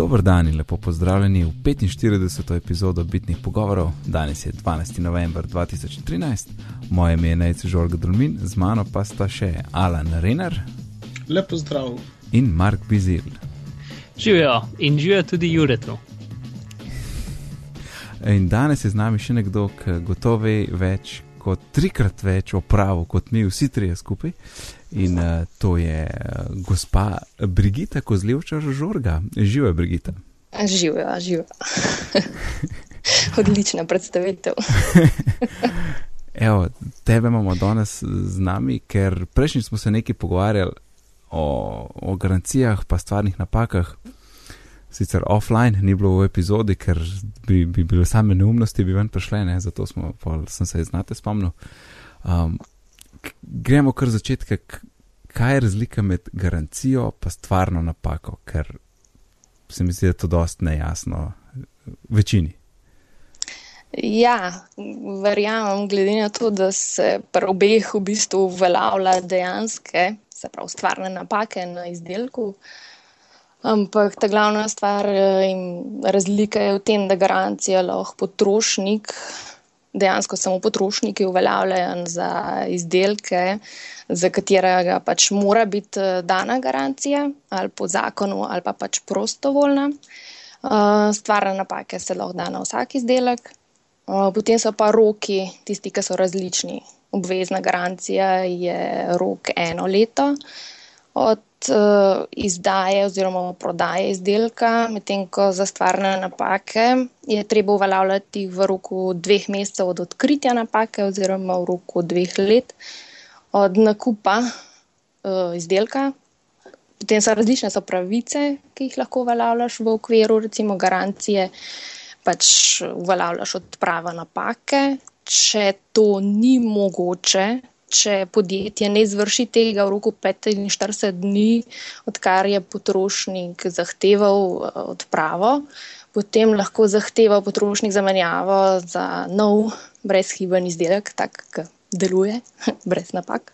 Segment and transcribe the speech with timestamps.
[0.00, 2.56] Dober dan in lepo pozdravljeni v 45.
[2.56, 3.90] epizodo Bitnih pogovorov.
[4.06, 4.98] Danes je 12.
[4.98, 6.48] november 2013,
[6.90, 10.56] moje ime je Nejce Žorg Dulmin, z mano pa sta še Alan Renner.
[11.28, 11.98] Lepo zdrav.
[12.32, 13.28] In Mark Bizil.
[14.16, 15.98] Živijo in živijo tudi Juretu.
[18.26, 22.60] In danes je z nami še nekdo, ki gotovo ve več kot trikrat več o
[22.60, 24.32] pravu kot mi vsi trije skupaj.
[25.00, 29.20] In uh, to je uh, gospa Brigita Kozlevča Žorga.
[29.36, 30.12] Živijo, Brigita.
[30.66, 31.44] Živijo, živijo.
[33.40, 34.52] Odlična predstavitev.
[36.34, 36.68] Evo,
[37.04, 40.72] tebe imamo danes z nami, ker prejšnji smo se nekaj pogovarjali
[41.30, 43.94] o, o garancijah, pa stvarnih napakah.
[44.90, 46.98] Sicer offline ni bilo v epizodi, ker
[47.46, 49.60] bi, bi bile same neumnosti, bi ven prišle, ne?
[49.60, 50.12] zato smo,
[50.48, 51.52] sem se znate spomnil.
[52.24, 52.58] Um,
[53.42, 54.56] gremo kar začetka,
[55.30, 58.76] kaj je razlika med garancijo in stvarno napako, ker
[59.68, 61.32] se mi zdi, da je to dost nejasno
[62.08, 62.52] večini.
[63.92, 64.66] Ja,
[65.22, 71.10] verjamem, glede na to, da se pri obeh v bistvu uveljavlja dejanske, se pravi, stvarne
[71.10, 72.54] napake na izdelku.
[73.62, 75.06] Ampak ta glavna stvar
[75.44, 79.12] in razlika je v tem, da garancija lahko potrošnik
[79.92, 83.58] dejansko samo potrošniki uveljavljajo za izdelke,
[84.08, 89.90] za katerega pač mora biti eh, dana garancija ali po zakonu ali pa pač prostovoljna.
[89.90, 93.50] Eh, stvarne napake se lahko da na vsak izdelek.
[93.50, 96.80] Eh, potem so pa roki, tisti, ki so različni.
[97.12, 100.34] Obvezna garancija je rok eno leto
[101.14, 106.86] od uh, izdaje oziroma prodaje izdelka, medtem ko za stvarne napake
[107.26, 112.74] je treba uveljavljati v roku dveh mesecev od odkritja napake oziroma v roku dveh let
[113.52, 116.12] od nakupa uh, izdelka.
[117.00, 121.48] Potem so različne so pravice, ki jih lahko uveljavljaš v okviru recimo garancije,
[122.24, 122.48] pač
[122.84, 124.96] uveljavljaš odprava napake.
[125.24, 127.46] Če to ni mogoče,
[127.90, 131.62] če podjetje ne izvrši tega v roku 45 dni,
[132.10, 135.52] odkar je potrošnik zahteval eh, odpravo,
[136.14, 139.74] potem lahko zahteva potrošnik zamenjavo za nov
[140.06, 142.40] brezhiben izdelek, tak, ki deluje,
[142.90, 143.52] brez napak.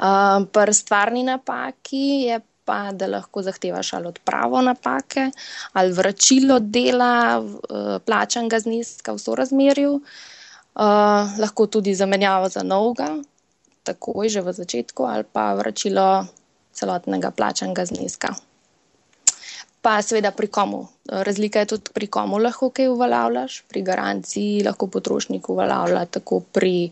[0.00, 5.28] uh, Pri stvarni napaki je pa, da lahko zahtevaš ali odpravo napake,
[5.76, 7.50] ali vračilo dela uh,
[8.04, 9.98] plačanega zneska v sorazmerju.
[10.00, 10.32] Uh,
[10.74, 13.12] Uh, lahko tudi zamenjavo za novega,
[13.86, 16.26] takoj že v začetku, ali pa vračilo
[16.74, 18.34] celotnega plačanega zneska.
[19.84, 20.88] Pa seveda pri komu.
[21.06, 23.62] Razlika je tudi pri komu lahko kaj uveljavljaš.
[23.68, 26.90] Pri garanciji lahko potrošnik uveljavlja tako pri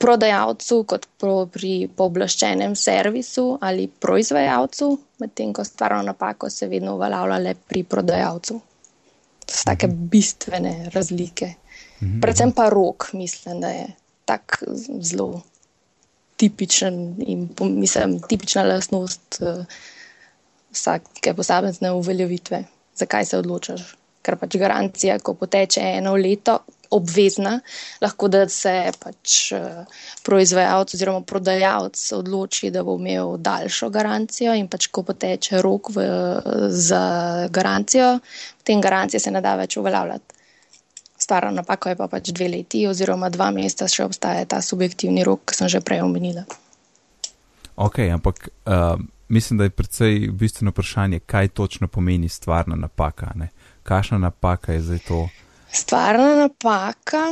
[0.00, 1.06] prodajalcu, kot
[1.52, 4.88] pri pooblaščenem servisu ali proizvajalcu,
[5.20, 8.60] medtem ko stvarno napako se vedno uveljavlja le pri prodajalcu.
[9.44, 10.08] To so take mhm.
[10.08, 11.54] bistvene razlike.
[12.04, 12.20] -hmm.
[12.20, 13.86] Predvsem pa rok, mislim, da je
[14.24, 14.56] tako
[15.00, 15.42] zelo
[16.36, 19.64] tipičen in mislim, tipična lastnost uh,
[20.72, 22.64] vsake posamezne uveljavitve.
[22.96, 23.96] Zakaj se odločaš?
[24.22, 26.58] Ker pač garancija, ko poteče eno leto,
[26.90, 27.58] obvezna,
[28.00, 29.84] lahko da se pač uh,
[30.24, 36.06] proizvajalec oziroma prodajalec odloči, da bo imel daljšo garancijo in pač ko poteče rok v,
[36.70, 37.02] za
[37.50, 38.18] garancijo,
[38.58, 40.33] potem garancije se ne da več uveljavljati
[41.24, 45.48] stara napaka je pa pač dve leti, oziroma dva meseca še obstaja ta subjektivni rok,
[45.48, 46.44] ki sem že prej omenila.
[47.80, 53.32] Ok, ampak uh, mislim, da je predvsej bistveno vprašanje, kaj točno pomeni stvarna napaka.
[53.34, 53.48] Ne?
[53.82, 55.28] Kakšna napaka je zdaj to?
[55.72, 57.24] Stvarna napaka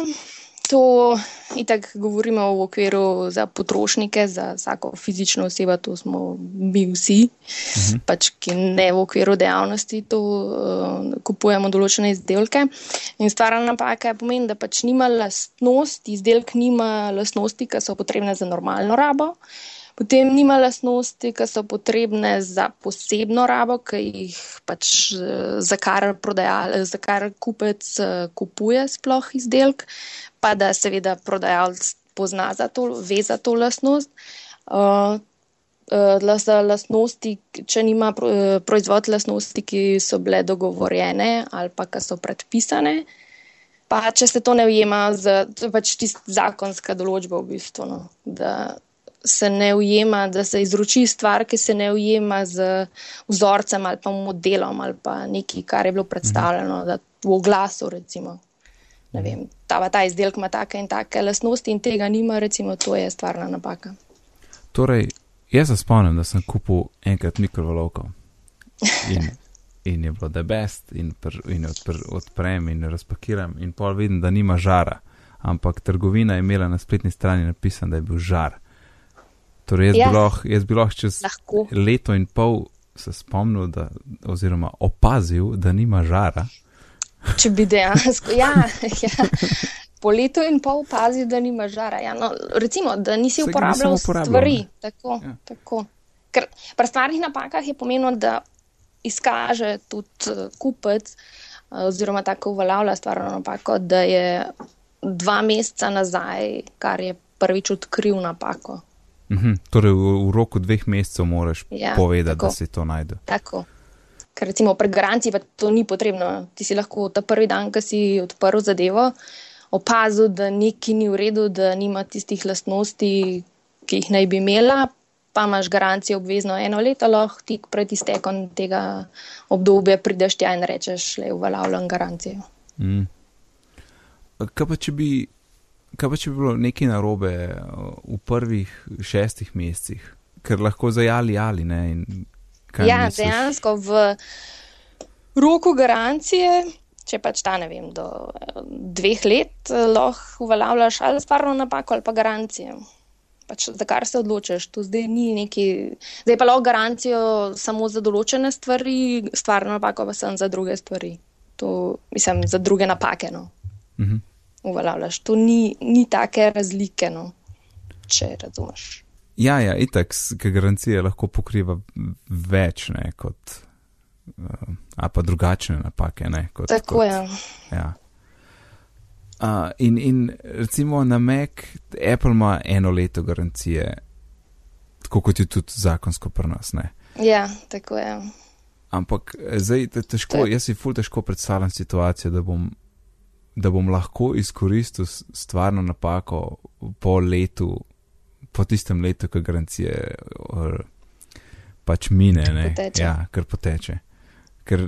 [0.72, 1.12] to
[1.52, 7.82] itak govorimo v okviru za potrošnike, za vsako fizično osebo, to smo mi vsi, uh
[7.82, 7.98] mhm.
[8.08, 12.64] pač, ki ne v okviru dejavnosti to uh, kupujemo določene izdelke.
[13.18, 18.32] In stvarna napaka je pomeni, da pač nima lastnost, izdelek nima lastnosti, ki so potrebne
[18.34, 19.34] za normalno rabo.
[19.94, 24.38] Potem nima lastnosti, ki so potrebne za posebno rabo, ki jih
[24.69, 26.12] pač eh, za kar,
[26.88, 29.87] za kar kupec eh, kupuje sploh izdelek
[30.43, 34.11] pa da seveda prodajalec pozna za to, ve za to lastnost.
[34.66, 35.20] Uh,
[35.93, 38.12] uh, za lastnosti, če nima
[38.66, 43.02] proizvod lastnosti, ki so bile dogovorjene ali pa ki so predpisane,
[43.88, 48.75] pa če se to ne ujema, z, pač tist zakonska določba v bistvu, no, da
[49.24, 52.86] se ne ujema, da se izroči stvar, ki se ne ujema z
[53.28, 57.04] vzorcem ali pa modelom ali pa nekaj, kar je bilo predstavljeno mhm.
[57.24, 58.38] v oglasu recimo
[59.12, 62.96] ne vem, ta, ta izdelek ima take in take lastnosti in tega nima, recimo, to
[62.96, 63.94] je stvarna napaka.
[64.72, 65.08] Torej,
[65.50, 68.08] jaz se spomnim, da sem kupil enkrat mikrovalovko.
[69.10, 69.28] In
[69.84, 74.20] in je bilo the best, in, pr, in odpr, odprem in razpakiram, in pol vidim,
[74.20, 75.00] da nima žara.
[75.38, 78.58] Ampak trgovina je imela na spletni strani napisan, da je bil žar.
[79.64, 80.09] Torej, jaz, Ja.
[80.09, 81.67] bi lahko, jaz bi lahko čez Lahko.
[81.73, 82.64] leto in pol
[82.97, 83.88] se spomnil, da,
[84.26, 86.47] oziroma opazil, da nima žara.
[87.37, 88.50] Če bi dejansko, ja,
[89.00, 89.26] ja.
[90.00, 92.00] po letu in pol pazi, da nima žara.
[92.00, 94.56] Ja, no, recimo, da nisi uporabljal uporabljal, stvari.
[94.56, 94.69] ne.
[94.81, 95.29] Tako, Ja.
[95.29, 95.37] ja.
[95.44, 95.85] tako.
[96.31, 98.41] Ker pri stvarnih napakah je pomembno, da
[99.03, 101.17] izkaže tudi eh, kupec, eh,
[101.82, 104.26] oziroma tako uveljavlja stvarno napako, da je
[105.03, 106.49] dva meseca nazaj,
[106.79, 108.81] kar je prvič odkril napako.
[109.32, 112.46] Mhm, torej, v, v roku dveh mesecev moraš Ja, povedati, tako.
[112.46, 113.19] da si to najdel.
[113.25, 113.64] Tako.
[114.34, 116.49] Ker recimo pri garanciji pa to ni potrebno.
[116.55, 119.12] Ti si lahko ta prvi dan, ko si odprl zadevo,
[119.73, 123.43] opazil, da nekaj ni v redu, da nima tistih lastnosti,
[123.87, 124.87] ki jih naj bi imela,
[125.32, 129.06] pa imaš garancijo obvezno eno leto, lahko tik pred iztekom tega
[129.49, 132.40] obdobja prideš tja in rečeš, le uveljavljam garancijo.
[132.78, 133.06] Mm.
[134.55, 135.08] Kaj pa, če bi,
[135.96, 138.70] kaj pa, če bi bilo nekaj narobe uh, v prvih
[139.04, 140.02] šestih mesecih,
[140.42, 141.82] ker lahko zajali ali ne?
[142.78, 143.16] ja, misliš?
[143.18, 144.00] dejansko v
[145.42, 146.64] roku garancije,
[147.08, 148.64] če pač ta ne vem, do eh,
[148.98, 152.80] dveh let, eh, lahko uveljavljaš ali stvarno napako ali pa garancijo.
[153.48, 155.64] Pač za kar se odločiš, to zdaj ni neki.
[156.24, 157.22] Zdaj pa lahko garancijo
[157.58, 161.16] samo za določene stvari, stvarno napako pa sem za druge stvari.
[161.60, 163.32] To mislim za druge napake.
[163.34, 163.48] No.
[164.00, 164.22] Mhm.
[164.62, 165.19] Uveljavljaš.
[165.19, 167.32] To ni, ni take razlike, no,
[168.06, 169.05] če razumeš.
[169.37, 171.79] Ja, ja, itak, ker garancija lahko pokriva
[172.29, 173.56] več, ne, kot,
[174.37, 176.69] uh, a pa drugačne napake, ne, kot.
[176.69, 177.38] Tako kot, je.
[177.73, 177.93] Ja.
[179.41, 179.49] Uh,
[179.79, 181.50] in, in recimo na Mac,
[182.05, 183.99] Apple ima eno leto garancije,
[185.03, 186.91] tako kot je tudi zakonsko pri nas, ne.
[187.19, 188.20] Ja, tako je.
[188.91, 192.69] Ampak eh, zdaj te- težko, je- jaz si ful težko predstavljam situacijo, da bom,
[193.56, 196.56] da bom lahko izkoristil stvarno napako
[197.00, 197.84] po letu,
[198.52, 200.14] po tistem letu, ko garancije
[201.84, 203.02] pač mine, ne, Poteče.
[203.02, 203.99] ja, ker poteče.
[204.64, 204.87] Ker,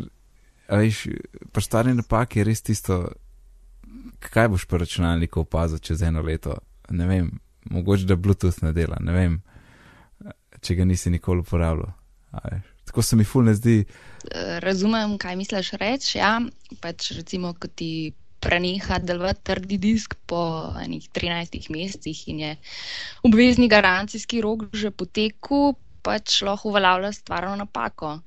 [0.70, 1.06] veš,
[1.52, 3.00] pri stari napaki je res tisto,
[4.30, 6.56] kaj boš pri računalniku opazil čez eno leto,
[6.90, 7.32] ne vem,
[7.70, 9.40] mogoče da Bluetooth ne dela, ne vem,
[10.60, 11.92] če ga nisi nikoli uporabljal.
[12.84, 13.84] Tako se mi ful ne zdi,
[14.60, 16.18] Razumem, kaj misliš reči.
[16.18, 16.40] Ja,
[16.80, 18.12] pač recimo, ko ti
[18.44, 20.40] preneha delovati trdi disk po
[20.82, 22.52] enih 13 mesecih in je
[23.24, 25.72] obvezni garancijski rok že potekel,
[26.04, 28.18] pač lahko uveljavlja stvarno napako.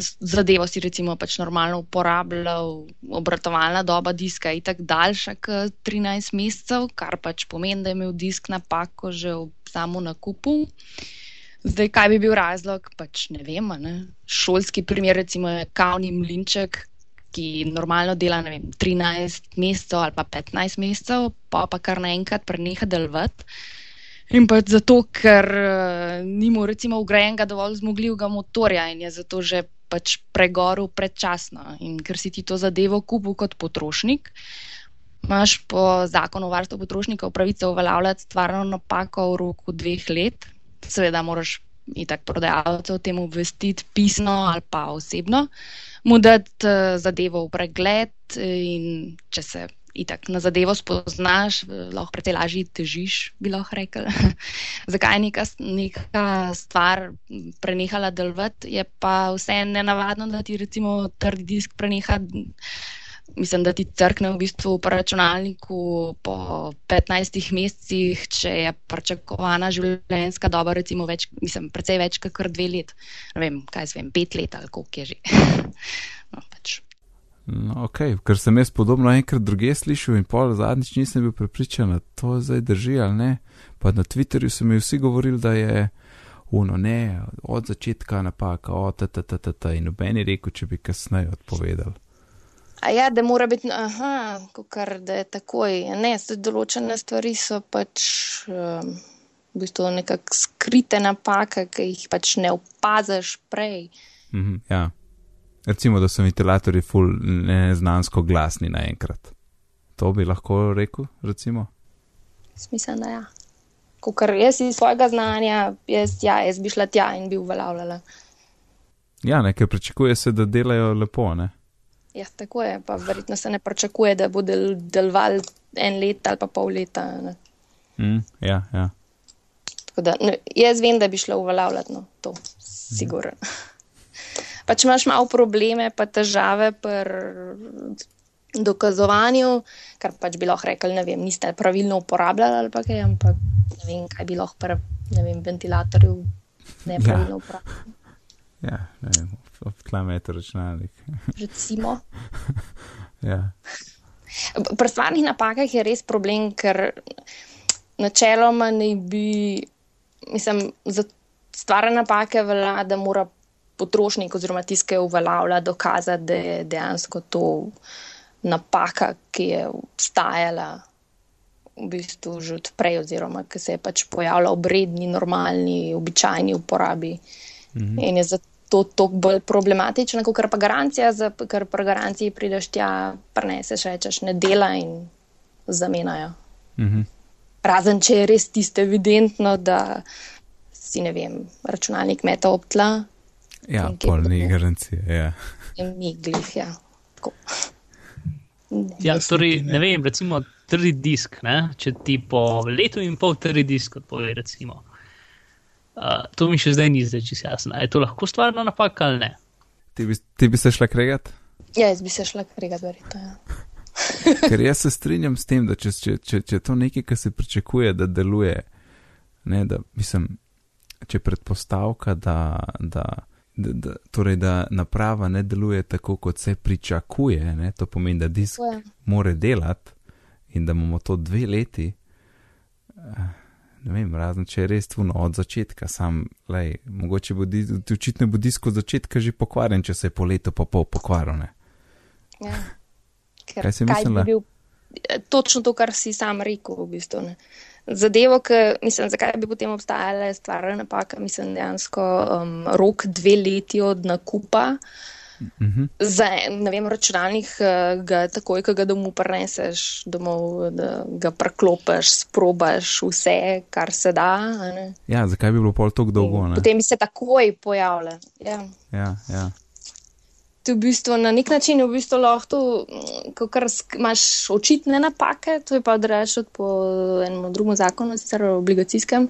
[0.00, 6.30] S- Zadevo si recimo pač normalno uporabljal, obratovalna doba diska je tako daljša kot 13
[6.38, 10.68] mesecev, kar pač pomeni, da je imel disk napako že v samo nakupu.
[11.64, 13.72] Zdaj, kaj bi bil razlog, pač ne vem.
[13.80, 13.94] Ne?
[14.28, 16.76] Šolski primer, recimo, je kavni mlinček,
[17.34, 22.86] ki normalno dela vem, 13 mesecev ali pa 15 mesecev, pa pa kar naenkrat preneha
[22.86, 23.46] delovati.
[24.34, 29.66] In pač zato, ker uh, nima recimo ugrajenega dovolj zmogljivega motorja in je zato že
[29.92, 31.76] pač pregoril predčasno.
[31.84, 34.32] In ker si ti to zadevo kupil kot potrošnik,
[35.24, 40.48] imaš po zakonu o varstvu potrošnikov pravico uveljavljati stvarno napako v roku dveh let.
[40.84, 41.60] Seveda moraš
[41.92, 45.46] itak prodajalce o tem obvestiti pisno ali pa osebno,
[46.04, 52.12] mu dati eh, zadevo v pregled in če se itak na zadevo spoznaš, eh, lahko
[52.12, 54.08] precej lažje težiš, bi lahko rekel.
[54.92, 57.10] Zakaj je neka, neka stvar
[57.60, 62.18] prenehala delovati, je pa vse nenavadno, da ti recimo trdi disk preneha
[63.36, 66.36] mislim, da ti crkne v bistvu po računalniku po
[66.88, 72.94] 15 mesecih, če je pričakovana življenjska doba, recimo, več, mislim, precej več kot dve let.
[73.34, 75.20] Ne vem, kaj zvem, pet let ali koliko je že.
[76.32, 76.80] no, pač.
[77.44, 81.92] No, ok, ker sem jaz podobno enkrat druge slišal in pol zadnjič nisem bil prepričan,
[81.92, 83.32] da to zdaj drži ali ne.
[83.78, 85.88] Pa na Twitterju so mi vsi govorili, da je
[86.54, 90.52] uno ne, od začetka napaka, o ta ta ta ta ta in noben je rekel,
[90.52, 91.92] če bi kasneje odpovedal.
[92.80, 95.78] A ja, da mora biti, aha, kar da je takoj.
[96.00, 98.02] Ne, določene stvari so pač
[98.50, 98.90] um,
[99.54, 103.88] v bistvu nekako skrite napake, ki jih pač ne opaziš prej.
[104.34, 104.88] Mhm, ja.
[105.66, 107.08] Recimo, da so ventilatorji ful
[107.48, 109.32] neznansko glasni naenkrat.
[109.96, 111.66] To bi lahko rekel, recimo.
[112.54, 113.24] Smisel, da ja.
[114.04, 118.00] Kar jaz iz svojega znanja, jaz, ja, jaz bi šla tja in bi uveljavljala.
[119.24, 121.48] Ja, nekaj pričakuje se, da delajo lepo, ne?
[122.14, 125.40] Ja, tako je, pa verjetno se ne pričakuje, da bo del, deloval
[125.76, 127.06] en let ali pa pol leta.
[127.22, 127.34] Ne.
[127.98, 128.90] Mm, ja, ja.
[129.84, 133.32] Tako Da, ne, jaz vem, da bi šla uveljavljati no, to, sigurno.
[134.66, 137.22] pač imaš malo probleme, pa težave pri
[138.54, 139.50] dokazovanju,
[139.98, 143.36] kar pač bi lahko rekli, ne vem, niste pravilno uporabljali ali pa kaj, ampak
[143.80, 144.78] ne vem, kaj bi lahko pri,
[145.16, 146.14] ne vem, ventilatorju
[146.90, 148.03] nepravilno uporabljali.
[148.64, 149.28] Ja, ne vem,
[149.60, 150.90] obtlame računalnik.
[151.42, 151.98] Recimo.
[153.22, 153.50] ja.
[154.78, 156.90] Pri stvarnih napakah je res problem, ker
[158.00, 159.60] načeloma ne bi,
[160.32, 161.04] mislim, za
[161.54, 163.26] stvarne napake velja, da mora
[163.76, 167.44] potrošnik oziroma tiskaj uveljavlja dokazati, da je dejansko to
[168.42, 170.80] napaka, ki je obstajala
[171.74, 177.18] v bistvu že odprej oziroma ki se je pač pojavila v redni, normalni, običajni uporabi.
[177.74, 177.98] Mhm.
[177.98, 182.68] In je zato to toliko bolj problematično, kot pa garancija, za, ker pri garanciji prideš
[182.74, 182.88] tja,
[183.36, 184.96] preneseš, rečeš, ne dela in
[185.66, 186.32] zamenjajo.
[186.82, 187.04] Mhm.
[187.64, 189.78] Razen, če je res tisto evidentno, da
[190.74, 192.88] si ne vem, računalnik meta obtla.
[193.70, 195.04] Ja, pol ni garancije.
[195.08, 195.30] Ja.
[195.94, 196.66] Ni glih, ja.
[199.00, 201.70] Ja, torej, ne vem, recimo, trdi disk, ne?
[201.78, 204.82] če ti po letu in pol trdi disk odpove, recimo.
[205.94, 207.76] Uh, to mi še zdaj ni zdaj čisto jasno.
[207.78, 209.30] Je to lahko stvarna napaka ali ne?
[209.94, 211.30] Ti bi, ti bi se šla kregat?
[211.76, 213.20] Ja, jaz bi se šla kregat, verjetno.
[213.20, 213.36] Ja.
[214.48, 217.30] Ker jaz se strinjam s tem, da če, če, če, če to nekaj, kar se
[217.30, 218.56] pričakuje, da deluje,
[219.50, 220.26] ne, da, mislim,
[221.06, 222.38] če predpostavka, da,
[222.80, 223.04] da,
[223.54, 228.28] da, da, torej, da naprava ne deluje tako, kot se pričakuje, ne, to pomeni, da
[228.28, 228.58] disk
[229.06, 229.94] more delati
[230.58, 231.92] in da imamo to dve leti.
[232.94, 233.43] Uh,
[233.84, 237.46] ne vem, razen če je res tu od začetka, sam, lej, mogoče bo,
[237.94, 241.44] očitno bo disk od začetka že pokvarjen, če se je po letu pa pol pokvarjen.
[242.40, 242.56] Ja.
[243.54, 244.24] Kaj si mislila?
[244.24, 244.42] Bi bil,
[245.04, 247.24] eh, točno to, kar si sam rekel, v bistvu.
[247.28, 247.36] Ne.
[247.84, 253.84] Zadevo, ki, mislim, zakaj bi potem obstajala stvarna napaka, mislim, dejansko um, rok dve leti
[253.84, 254.70] od nakupa.
[254.78, 255.88] Uh, -hmm.
[255.98, 262.10] Za ne vem, računalnik, eh, ga takoj, ko ga domov preneseš, domov, da ga preklopiš,
[262.10, 264.38] sprobaš vse, kar se da.
[265.06, 266.46] Ja, zakaj bi bilo pol tako dolgo?
[266.48, 266.54] Ne?
[266.54, 268.18] Potem bi se takoj pojavljal.
[268.40, 268.64] Ja.
[268.92, 269.50] Ja, ja.
[270.64, 272.86] To je v bistvu na nek način v bistvu lahko,
[273.36, 273.48] ko
[273.98, 276.68] imaš očitne napake, to je pa odrešiti po
[277.26, 279.28] enem drugem zakonu, sicer obligacijskem,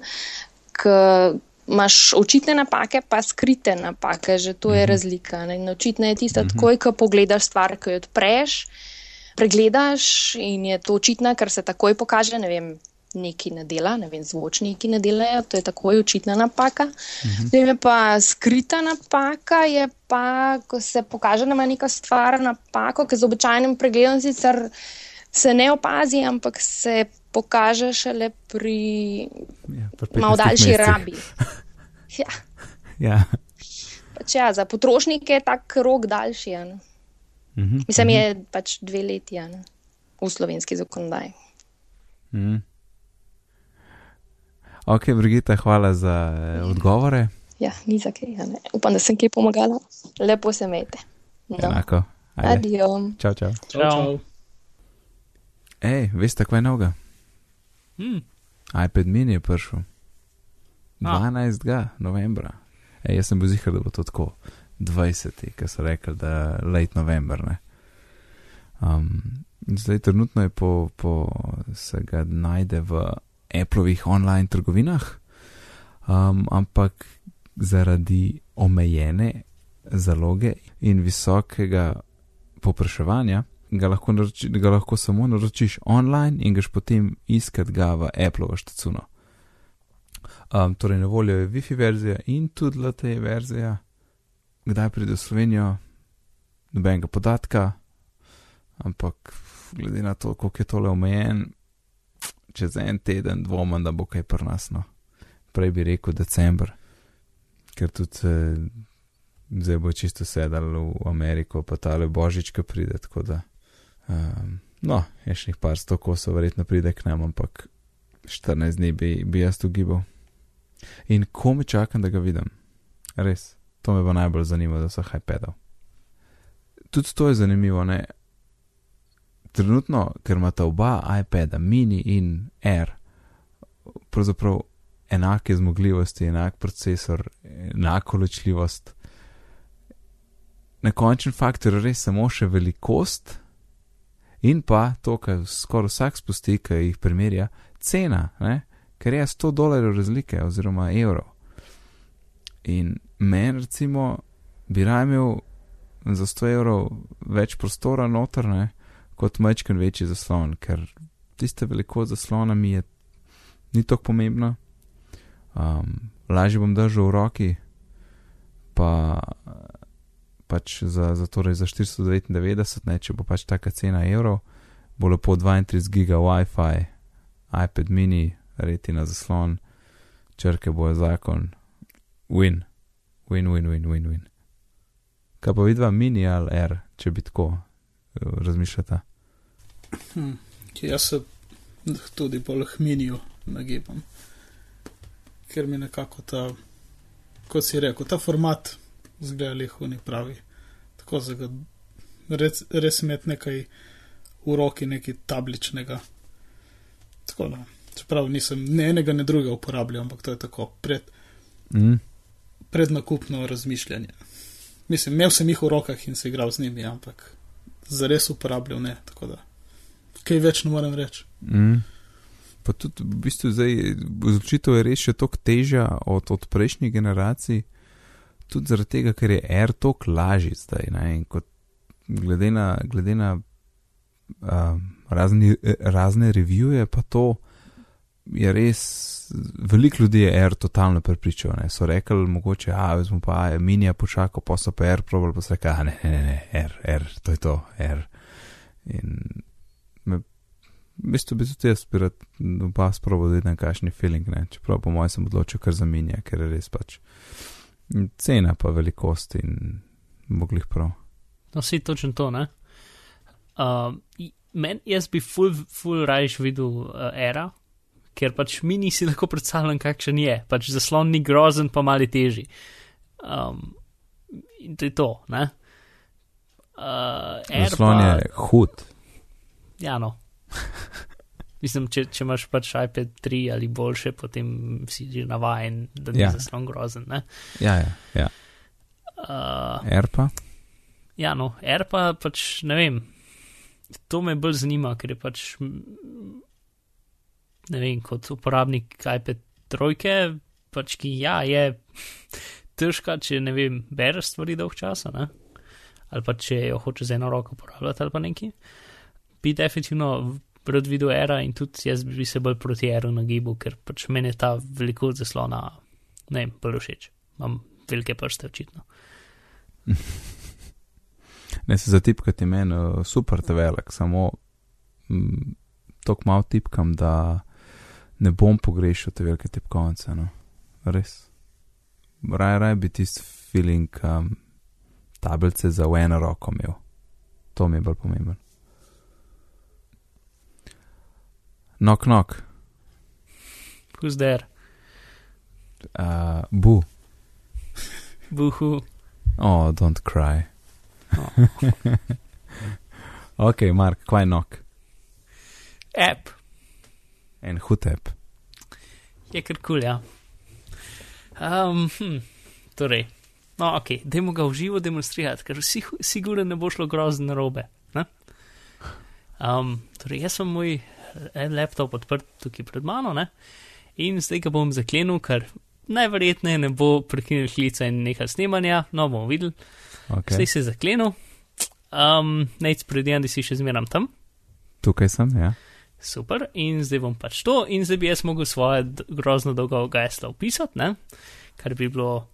[1.67, 4.91] imaš očitne napake, pa skrite napake, že to je mhm.
[4.91, 5.45] razlika.
[5.45, 5.55] Ne?
[5.55, 6.49] In očitno je tisto, mhm.
[6.49, 8.67] takoj, ko pogledaš stvar, ko jo odpreš,
[9.35, 12.75] pregledaš in je to očitno, ker se takoj pokaže, ne vem.
[13.15, 16.83] Neki ne dela, ne vem, zvočniki ne delajo, to je takoj očitna napaka.
[16.83, 17.77] Uh -huh.
[17.77, 23.23] pa skrita napaka je pa, ko se pokaže, da ima neka stvar napako, ki z
[23.23, 24.69] običajnim pregledom sicer
[25.31, 27.05] se ne opazi, ampak se
[27.35, 28.79] pokaže šele pri
[29.67, 30.87] ja, malo daljši mesecih.
[30.87, 31.15] rabi.
[32.15, 32.31] Ja.
[32.95, 33.17] Ja.
[34.15, 36.49] Pač ja, za potrošnike je tak rok daljši.
[36.49, 36.79] Ja, uh
[37.59, 38.19] -huh, Mislim, uh -huh.
[38.19, 39.49] je pač dve leti ja,
[40.21, 41.33] v slovenski zakonodaji.
[42.33, 42.61] -huh.
[44.85, 47.27] Ok, Brigita, hvala za eh, odgovore.
[47.59, 48.33] Ja, ni za kaj.
[48.33, 49.79] Ja, Upam, da sem kaj pomagala.
[50.19, 50.97] Lepo se imejte.
[51.47, 51.57] No.
[51.57, 52.03] Enako.
[52.35, 53.11] Adijo.
[53.17, 53.51] Čau, čau.
[53.71, 53.81] čau.
[53.81, 54.19] čau.
[55.81, 56.93] Ej, veste, kaj je noga?
[57.97, 58.21] Hmm.
[58.85, 59.79] iPad mini je prišel.
[60.99, 61.69] 12.
[61.69, 61.87] Ah.
[61.99, 62.51] novembra.
[63.03, 64.35] Ej, jaz sem bil zihar, da bo to tako
[64.79, 65.51] 20.
[65.55, 67.57] ki so rekli, da je late november.
[68.81, 69.21] Um,
[69.67, 71.31] zdaj, trenutno je po, po
[71.73, 73.13] se ga najde v
[73.61, 75.03] Appleovih online trgovinah,
[76.07, 77.05] um, ampak
[77.55, 79.43] zaradi omejene
[79.85, 81.93] zaloge in visokega
[82.61, 83.43] popraševanja
[83.77, 88.57] ga lahko, naroči, ga lahko samo naročiš online in gaš potem iskati ga v Apple
[88.57, 89.05] štacuno.
[90.53, 93.77] Um, torej, na voljo je Wi-Fi verzija in tudi LTE verzija.
[94.65, 95.75] Kdaj pride v Slovenijo,
[96.71, 97.71] nobenega podatka,
[98.77, 99.33] ampak
[99.71, 101.45] glede na to, koliko je tole omejen,
[102.53, 104.83] čez en teden dvomim, da bo kaj prnasno.
[105.51, 106.71] Prej bi rekel decembr,
[107.75, 108.55] ker tudi eh,
[109.49, 113.41] zdaj bo čisto sedel v Ameriko, pa tale božič, ki pride, tako da.
[114.07, 117.67] Um, no, je še nekaj par sto kosov, verjetno pride k nam, ampak
[118.27, 120.03] 14 dni bi, bi jaz tu gibal.
[121.07, 122.51] In ko me čakam, da ga vidim,
[123.15, 125.55] res, to me bo najbolj zanimalo, da so iPadov.
[126.89, 128.03] Tudi to je zanimivo, ne?
[129.55, 132.91] Trenutno, ker imata oba iPada, mini in Air,
[134.11, 134.59] pravzaprav
[135.09, 138.93] enake zmogljivosti, enak procesor, enako ločljivost.
[140.81, 143.37] Na končen faktor je res samo še velikost,
[144.45, 147.47] In pa to, kar skoraj vsak spusti, ki jih primerja,
[147.81, 148.61] cena, ne?
[149.01, 151.31] ker je 100 dolarjev razlike oziroma evrov.
[152.63, 154.19] In meni, recimo,
[154.67, 155.35] bi raje imel
[156.05, 156.87] za 100 evrov
[157.25, 158.69] več prostora noter, ne,
[159.17, 160.85] kot majčken večji zaslon, ker
[161.41, 162.83] tiste velikost zaslona mi je
[163.73, 164.55] ni tako pomembna.
[165.55, 167.49] Um, lažje bom držal v roki,
[168.77, 169.19] pa
[170.47, 174.41] pač za, za, torej za 499, ne, če bo pač taka cena evrov,
[174.97, 176.85] bo lepo 32 giga WiFi,
[177.51, 179.57] iPad mini, retina zaslon,
[180.37, 181.49] črke bojo zakon,
[182.29, 182.63] win,
[183.29, 184.07] win, win, win, win.
[184.09, 184.23] win.
[185.39, 188.99] Kaj pa vidva mini ali R, če bi tako eh, razmišljata?
[190.13, 190.31] Hm,
[190.81, 191.19] jaz se
[192.15, 194.01] tudi bolj minijo nagibam,
[195.53, 196.47] ker mi nekako ta,
[197.47, 198.73] kot si rekel, ta format
[199.19, 200.35] zgleda lehuni pravi.
[200.97, 201.49] Tako za ga
[202.29, 203.65] res, res imeti nekaj
[204.45, 205.99] v roki, nekaj tabličnega.
[207.25, 207.63] Tako da,
[207.95, 211.11] čeprav nisem ne enega, ne drugega uporabljal, ampak to je tako pred,
[211.73, 211.95] Mm.
[212.69, 214.09] prednakupno razmišljanje.
[214.87, 217.31] Mislim, imel sem jih v rokah in se igral z njimi, ampak
[217.87, 219.39] za res uporabljal ne, tako da.
[220.23, 221.25] Kaj več ne morem reči.
[221.41, 221.81] Mm.
[222.63, 223.73] Pa tudi v bistvu zdaj
[224.25, 227.63] odločitev je res še toliko težja od, od prejšnjih generacij,
[228.47, 230.89] tudi zaradi tega, ker je R toliko lažji zdaj.
[230.91, 231.15] Ne?
[231.15, 231.45] In kot
[232.07, 233.33] glede na, glede na
[234.41, 237.35] um, razni, razne revije, pa to
[238.25, 238.81] je res.
[239.71, 241.53] Veliko ljudi je R totalno prepričal.
[241.61, 241.69] Ne?
[241.69, 245.53] So rekli, mogoče, a smo pa minija počakal, pa so pa R probal, pa so
[245.53, 248.07] rekli, a ne, ne, ne, ne, R, R, to je to, R.
[248.85, 249.17] In
[250.05, 250.21] me
[250.95, 252.13] v bistvu bi tudi jaz bi rad
[252.63, 254.45] oba sprobil, da vidim, kakšen je feeling, ne.
[254.49, 256.99] Čeprav po mojem sem odločil kar za minja, ker je res pač
[258.17, 259.81] cena pa velikost in
[260.27, 260.91] moglih prav.
[261.55, 262.47] No, si točno to, ne?
[263.57, 263.95] Uh,
[264.53, 267.45] men, jaz bi full, full rajš videl uh, era,
[268.15, 270.39] ker pač mi nisi lahko predstavljam, kakšen je.
[270.49, 272.45] Pač zaslon ni grozen, pa mali teži.
[273.23, 273.75] Um,
[274.59, 275.45] in to je to, ne?
[276.75, 278.83] Uh, Zaslon pa- je hud.
[279.79, 280.15] Ja, no.
[281.63, 284.47] Mislim, če, če imaš pač iPad 3 ali boljše, potem
[284.91, 286.31] si že navaden, da ni Ja.
[286.35, 287.05] zaslon grozen.
[287.07, 287.23] Ne?
[287.63, 288.27] Ja, ja, ja.
[289.15, 290.27] Uh, R pa.
[291.17, 292.99] ja, no, Air pa pač ne vem.
[294.11, 295.43] To me bolj zanima, ker je pač,
[297.71, 299.39] ne vem, kot uporabnik iPad
[299.71, 300.15] trojke,
[300.75, 301.77] pač ki ja, je
[302.77, 305.29] težka, če ne vem, bereš stvari dolg časa, ne?
[306.11, 308.51] ali pa če jo hočeš z eno roko uporabljati ali pa neki.
[309.43, 310.09] Bi definitivno
[310.73, 314.31] rad videl era in tudi jaz bi se bolj proti eru nagibal, ker pač meni
[314.31, 315.61] je ta velikost zaslona,
[316.29, 317.09] ne vem, bolj všeč.
[317.39, 318.85] Imam velike prste, očitno.
[321.65, 324.31] Ne se zatipkati meni, uh, super te velik, samo
[325.09, 325.53] mm,
[326.03, 327.39] tako malo tipkam, da
[328.19, 330.15] ne bom pogrešil te velike tipkovnice.
[330.15, 330.27] No.
[330.85, 331.29] Res.
[332.31, 334.35] Raj, raj bi tisti feeling um,
[335.19, 336.75] tablice za v eno roko imel.
[337.53, 338.35] To mi je bolj pomemben.
[341.79, 342.43] Nok, nok,
[344.01, 344.45] Who's there?
[345.99, 346.83] uh, bu.
[348.31, 348.81] Buhu.
[349.37, 350.47] Oh, don't cry.
[351.17, 351.47] Oh.
[353.49, 354.59] ok, Mark, kvaj nok.
[355.97, 356.29] App.
[357.41, 358.09] En hutep.
[359.31, 359.99] Je kar kul, ja.
[361.39, 362.19] Um, hm,
[362.75, 363.07] torej,
[363.59, 367.67] no, ok, dajmo ga v živo demonstrirati, ker vsi, sigurno ne bo šlo grozno narobe.
[369.35, 370.77] Um, torej, jaz sem moj
[371.33, 373.29] eh, laptop odprt tukaj pred mano ne?
[373.95, 375.45] in zdaj ga bom zaklenil, ker
[375.87, 379.53] najverjetneje ne bo prekinil klica in nekaj snemanja, no bomo videli.
[380.09, 380.35] Okay.
[380.35, 381.13] Zdaj se je zaklenil,
[381.95, 384.09] um, nec predvidevam, da si še zmeram tam.
[384.83, 385.53] Tukaj sem, ja.
[385.95, 390.33] Super, in zdaj bom pač to, in zdaj bi jaz mogel svoje grozno dolgo geslo
[390.35, 390.95] upisati, ne?
[391.55, 392.27] kar bi bilo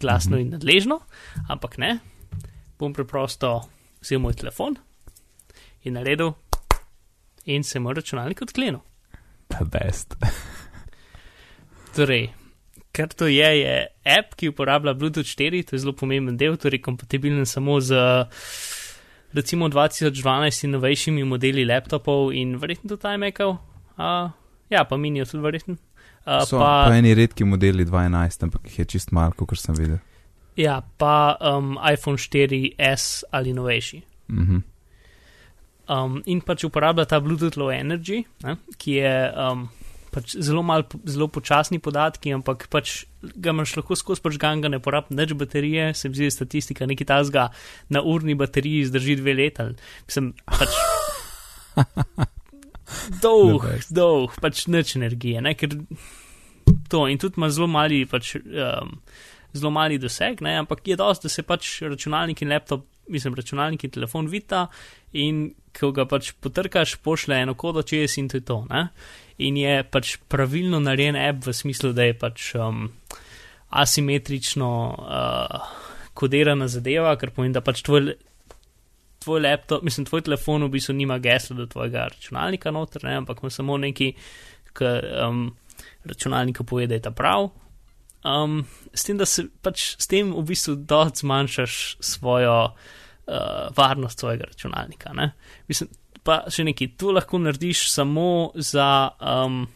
[0.00, 1.00] glasno in nadležno,
[1.48, 1.96] ampak ne,
[2.78, 3.62] bom preprosto
[4.04, 4.76] vzel moj telefon
[5.84, 6.34] in naredil,
[7.44, 8.80] in se moj računalnik odklenil.
[9.48, 10.16] The best.
[11.96, 12.28] Torej,
[12.92, 13.74] kar to je, je
[14.18, 17.94] app, ki uporablja Bluetooth 4, to je zelo pomemben del, torej kompatibilen samo z
[19.34, 23.56] recimo 2012 in novejšimi modeli laptopov in verjetno tudi iMacov.
[23.98, 24.30] Uh,
[24.70, 25.74] ja, pa minijo tudi verjetno.
[26.24, 29.74] Uh, So pa, pa eni redki modeli 2.11, ampak jih je čist malo, kar sem
[29.76, 29.98] videl.
[30.56, 34.02] ja, pa um, iPhone 4S ali novejši.
[34.30, 34.62] Mhm.
[35.84, 39.66] Um, in pač uporablja ta Bluetooth Low Energy, ne, ki je um,
[40.14, 44.80] pač zelo, mal, zelo počasni podatki, ampak pač ga imaš lahko skozi požgan, ga ne
[44.80, 47.50] porabi več baterije, se mi zdi statistika, neki tasga
[47.92, 49.68] na urni bateriji zdrži dve leta.
[50.08, 50.72] Sem pač
[53.24, 55.76] dolg, dolg, pač nič energije, ne, ker
[56.88, 58.36] to in tudi ima zelo mali pač.
[58.40, 58.98] Um,
[59.54, 63.84] zelo mali doseg, ne, ampak je dosti, da se pač računalnik in laptop, mislim, računalnik
[63.84, 64.66] in telefon vita
[65.12, 68.60] in ko ga pač potrkaš, pošle eno kodo čez in to je to.
[68.70, 68.88] Ne.
[69.38, 72.86] In je pač pravilno narejen app v smislu, da je pač um,
[73.74, 75.74] asimetrično uh,
[76.14, 78.14] kodirana zadeva, kar pomeni, da pač tvoj.
[79.24, 83.38] Tvoj laptop, mislim, tvoj telefon v bistvu nima gesla do tvojega računalnika noter, ne, ampak
[83.40, 84.10] ima samo neki,
[84.76, 84.90] ki
[85.24, 85.46] um,
[86.04, 87.48] računalniku pove, da je ta prav.
[88.24, 93.34] Um, s tem, da se pač s tem v bistvu dosti zmanjšaš svojo uh,
[93.76, 95.12] varnost svojega računalnika.
[95.12, 95.32] Ne?
[95.68, 95.90] Mislim,
[96.24, 99.12] pa še nekaj, to lahko narediš samo za.
[99.20, 99.66] Um,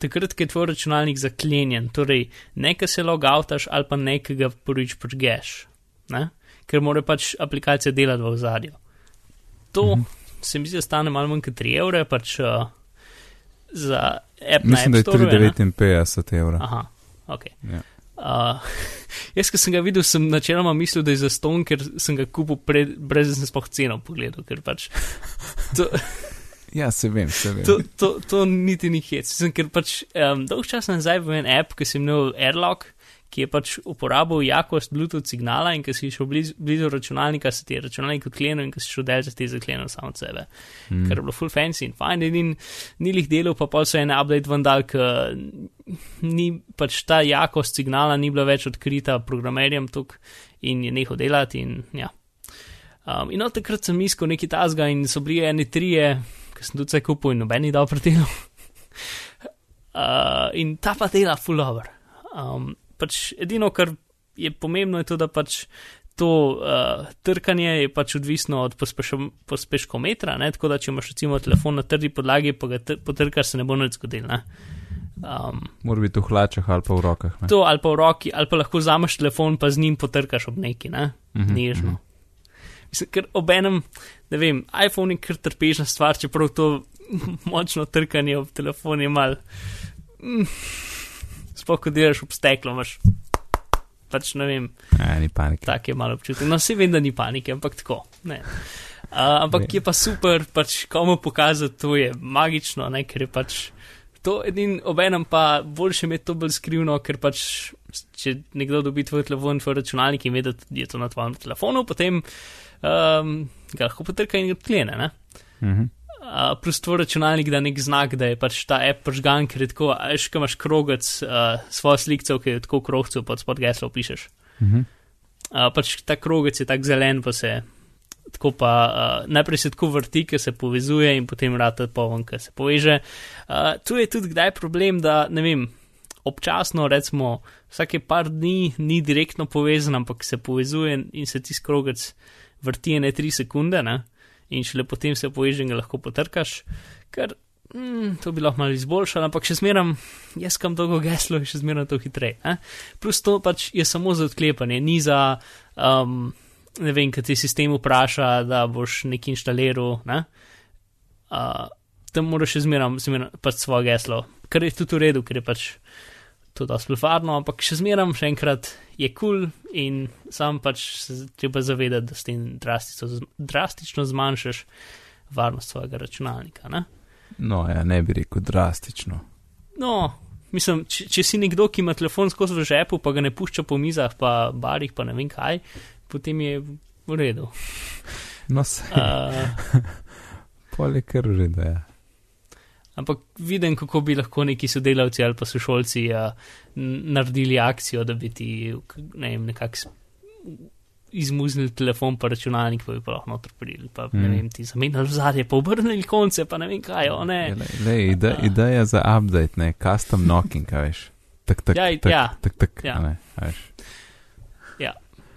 [0.00, 4.94] Takrat, ko je tvoj računalnik zaklenjen, torej nekaj se logoutaš ali pa nekaj ga prvič
[4.96, 5.50] počgeš,
[6.08, 6.30] ne?
[6.64, 8.72] ker mora pač aplikacija delati v zadju.
[9.76, 10.40] To mm -hmm.
[10.40, 12.70] se mi zdi, da stane malo manj kot 3 evre, pač uh,
[13.72, 15.26] za app Mislim, na App Store.
[15.26, 16.62] da je 359 evrov.
[16.62, 16.86] Aha,
[17.26, 17.44] ok.
[17.72, 17.82] Ja.
[18.20, 18.60] Uh,
[19.38, 22.26] jaz, ki sem ga videl, sem načeloma mislil, da je za ston, ker sem ga
[22.28, 24.88] kupil pred, brez da sem spoh ceno pogledal, ker pač.
[25.78, 25.84] To,
[26.74, 27.62] ja, se vem, se vem.
[27.62, 29.28] to, to, to niti ni hec.
[29.30, 32.88] Sem, ker pač um, dolg čas nazaj bil en app, ki sem imel Airlock,
[33.30, 37.64] ki je pač uporabil jakost Bluetooth signala in ki si šel blizu, blizu računalnika, se
[37.64, 40.18] ti je računalnik odklenil in ki si šel del, se ti je zaklenil samo od
[40.18, 40.46] sebe.
[40.90, 41.06] Mm.
[41.06, 42.54] Ker je bilo full fancy in fajn in,
[42.98, 45.36] ni jih delal, pa pol so en update vendal, ker
[46.26, 50.18] ni pač ta jakost signala ni bila več odkrita programerjem tukaj
[50.60, 52.10] in je nehal delati in ja.
[53.06, 56.12] Um, in od takrat sem iskal neki tasga in so bili eni trije,
[56.56, 58.26] ki sem tudi vse kupil in noben ni dal pretelo.
[59.94, 61.88] uh, in ta pa dela full over.
[62.34, 63.94] Um, pač edino, kar
[64.36, 65.64] je pomembno, je to, da pač
[66.20, 68.76] to uh, trkanje je pač odvisno od
[69.46, 70.50] pospeškometra, ne?
[70.52, 73.78] tako da če imaš recimo telefon na trdi podlagi, pa ga potrkaš, se ne bo
[73.80, 74.42] nič zgodilo.
[75.20, 77.40] Um, Mora biti v hlačah ali pa v rokah.
[77.42, 77.48] Ne?
[77.52, 80.60] to ali pa v roki, ali pa lahko vzameš telefon, pa z njim potrkaš ob
[80.60, 81.12] neki, ne?
[81.36, 81.56] Mhm, mhm.
[81.56, 81.96] nežno.
[82.90, 83.82] Mislim, ker ob enem,
[84.32, 86.70] ne vem, iPhone je kar trpežna stvar, čeprav to
[87.52, 89.36] močno trkanje ob telefonu je mal.
[90.20, 90.48] Mm,
[91.60, 92.96] Sploh, ko delaš ob steklo, imaš.
[94.10, 94.64] Pač ne vem,
[94.98, 95.62] Ja, ni panike.
[95.64, 96.48] tak je malo občutek.
[96.48, 98.00] No, vsi vem, da ni panike, ampak tako.
[98.24, 98.40] Ne.
[99.10, 99.68] Uh, ampak Ne.
[99.72, 103.58] je pa super, pač komu pokazati, to je magično, ne, ker je pač
[104.22, 107.72] to edin, obenem pa boljše imeti to bolj skrivno, ker pač,
[108.12, 111.84] če nekdo dobi tvoj telefon, tvoj računalnik in ve, da je to na tvojem telefonu,
[111.84, 113.32] potem um,
[113.72, 114.96] ga lahko potrka in odklene.
[114.96, 115.10] Ne?
[115.62, 115.88] Mhm.
[116.30, 119.72] Uh, plus tvoj računalnik da nek znak, da je pač ta app požgan, ker je
[119.72, 123.90] tako, ajš, ko imaš krogec, uh, svojo slikco, ki je tako krogcu, pod spod geslo
[123.90, 124.28] pišeš.
[124.62, 124.86] Mhm.
[125.50, 127.56] Uh, pač ta krogec je tak zelen, pa se
[128.30, 132.38] tako pa uh, najprej se tako vrti, ker se povezuje in potem rata povem, ker
[132.38, 133.00] se poveže.
[133.48, 135.66] Uh, tu je tudi kdaj problem, da ne vem,
[136.24, 137.40] občasno recimo
[137.70, 142.14] vsake par dni ni direktno povezan, ampak se povezuje in se ti krogec
[142.62, 144.02] vrti ene tri sekunde, ne?
[144.50, 146.60] In šele potem se poveže in ga lahko potrkaš,
[147.14, 147.34] ker
[147.74, 149.94] mm, to bi lahko malo izboljšalo, ampak še zmeram,
[150.40, 152.38] jaz kam dolgo geslo in še zmeram to hitreje.
[152.44, 152.58] Ne?
[153.02, 155.38] Plus to pač je samo za odklepanje, ni za,
[155.76, 156.32] um,
[156.80, 160.24] ne vem, kaj ti sistem vpraša, da boš nekaj inštaliral, ne?
[161.30, 161.66] uh,
[162.10, 165.46] tam moraš še zmeram, zmeram pač svoje geslo, kar je tudi v redu, ker je
[165.46, 165.66] pač
[166.58, 171.26] to dosti varno, ampak še zmeram, še enkrat je kul cool in sam pač se
[171.36, 174.64] treba zavedati, da s tem drastično, drastično zmanjšaš
[175.30, 176.68] varnost svojega računalnika.
[176.68, 176.84] Ne?
[177.38, 179.20] No, ja, ne bi rekel drastično.
[179.80, 179.94] No,
[180.52, 183.64] mislim, če, če si nekdo, ki ima telefon skozi v žepu, pa ga ne pušča
[183.64, 185.62] po mizah, pa barih, pa ne vem kaj,
[186.10, 186.60] potem je
[187.06, 187.48] v redu.
[188.50, 189.80] No, se, Uh,
[190.76, 191.78] pol je kar v redu, ja.
[192.94, 196.32] Ampak vidim, kako bi lahko neki sodelavci ali pa sošolci n-
[197.12, 198.74] naredili akcijo, da bi ti,
[199.14, 199.90] ne vem, nekako
[201.12, 204.20] izmuznili telefon pa računalnik, pa bi pa lahko noter prili, pa mm.
[204.22, 207.40] ne vem, ti zamenjali zadje, pa obrnili konce, pa ne vem kaj, o ne.
[207.48, 211.00] Ja, Le, le, ide, ideja za update, ne, custom knocking, kaj veš.
[211.44, 212.24] Tak, tak, Ja, tak, ja.
[212.40, 213.00] tak, tak, Ja.
[213.00, 213.56] ne, veš.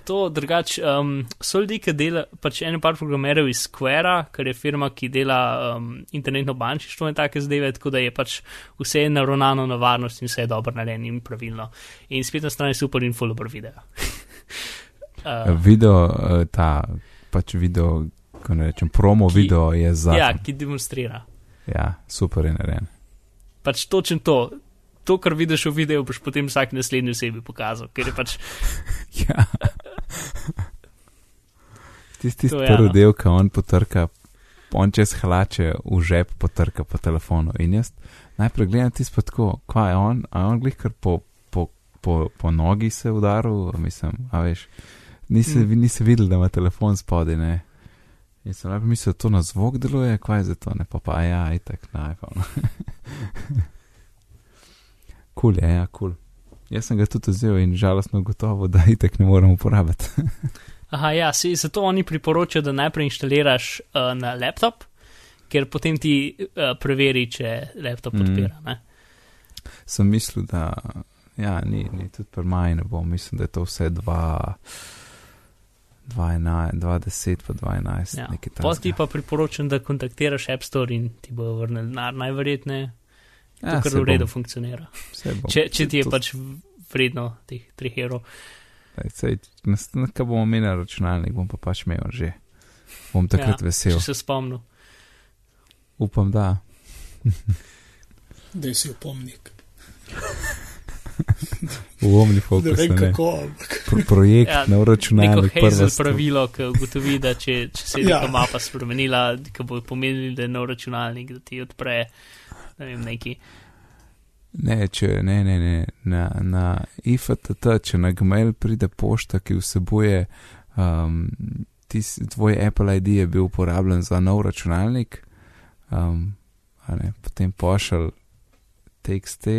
[0.03, 4.53] To drugače, um, so ljudje, ki dela, pač eno par programerjev iz Square, ker je
[4.53, 5.37] firma, ki dela
[5.77, 8.41] um, internetno bančništvo in take zadeve, tako da je pač
[8.79, 11.69] vse naravnano na varnost in vse je dobro narejeno in pravilno.
[12.09, 13.71] In spletna stran je super in full dobro video.
[15.23, 15.95] uh, Video,
[16.41, 16.83] eh, ta,
[17.31, 18.03] pač video,
[18.43, 20.17] ko ne rečem, promo Ki- video je za.
[20.19, 21.23] ja, ki demonstrira.
[21.65, 22.87] ja, super je narejen.
[23.63, 24.37] Pač točno to.
[25.03, 28.37] To, kar vidiš v videu, boš potem vsak naslednji osebi pokazal, ker je pač
[29.27, 29.43] Ja.
[32.21, 34.08] Tisti je prvi del, ki on potrka,
[34.73, 37.52] on čez hlače v žep potrka po telefonu.
[37.60, 37.91] In jaz
[38.39, 41.19] najprej gledam tisto tako, kaj je on, a je on glih kar po,
[41.52, 41.67] po
[42.04, 44.67] po, po nogi se udaril, mislim, a veš.
[45.30, 45.80] Nisi, mm.
[45.80, 47.62] nisi videl, da ima telefon spodaj, ne.
[48.43, 50.99] In sem najprej mislil, da to na zvok deluje, kaj je za to, ne pa
[50.99, 52.43] pa ja, itak na iPhone.
[55.34, 56.10] Kul cool je, ja, kul.
[56.10, 56.22] Cool.
[56.69, 60.06] Jaz sem ga tudi vzel in žalostno gotovo, da itak ne morem uporabiti.
[60.93, 64.84] Aha, ja, si, zato oni priporočajo, da najprej instaliraš uh, na laptop,
[65.49, 66.45] ker potem ti uh,
[66.80, 68.60] preveri, če laptop podpira.
[68.62, 68.78] Mm.
[69.86, 70.73] Sem mislil, da
[71.38, 74.06] ja, ni, ni tudi pri maju ne bo, mislim, da je to vse 2.10
[77.47, 78.19] pa 2.11.
[78.19, 78.28] Ja.
[78.62, 82.91] Potem ti pa priporočam, da kontaktiraš App Store in ti bo vrnil denar, najverjetneje.
[83.63, 84.89] Ja, kar v redu funkcionira.
[85.47, 86.34] Če, če ti je pač
[86.91, 88.26] vredno teh 3 evrov.
[88.93, 92.34] Kaj bomo imeli na računalnik, bom pa pač imel že.
[93.13, 93.97] Bom takrat ja, vesel.
[93.97, 94.62] Če se spomnim.
[96.04, 96.58] Upam, da.
[98.54, 99.54] da si opomnik.
[102.02, 102.65] v OmniFocus.
[102.65, 103.47] Ne vem kako.
[103.86, 105.54] Pro, projekt ja, na računalnik.
[105.54, 108.19] To je pravilo, ki ugotovi, da če, če se je ja.
[108.19, 111.97] neka mapa spremenila, ki bo pomenila, da je nov računalnik, da ti odpre
[112.79, 113.36] ne vem, neki.
[114.53, 116.65] Ne, če ne, ne, ne, na, na
[117.09, 120.27] IFTT, če na Gmail pride pošta, ki vsebuje
[120.77, 121.23] um,
[121.89, 125.23] tis, tvoj Apple ID, je bil uporabljen za nov računalnik,
[125.89, 126.36] um,
[126.88, 128.12] ne, potem pošal
[129.03, 129.55] TXT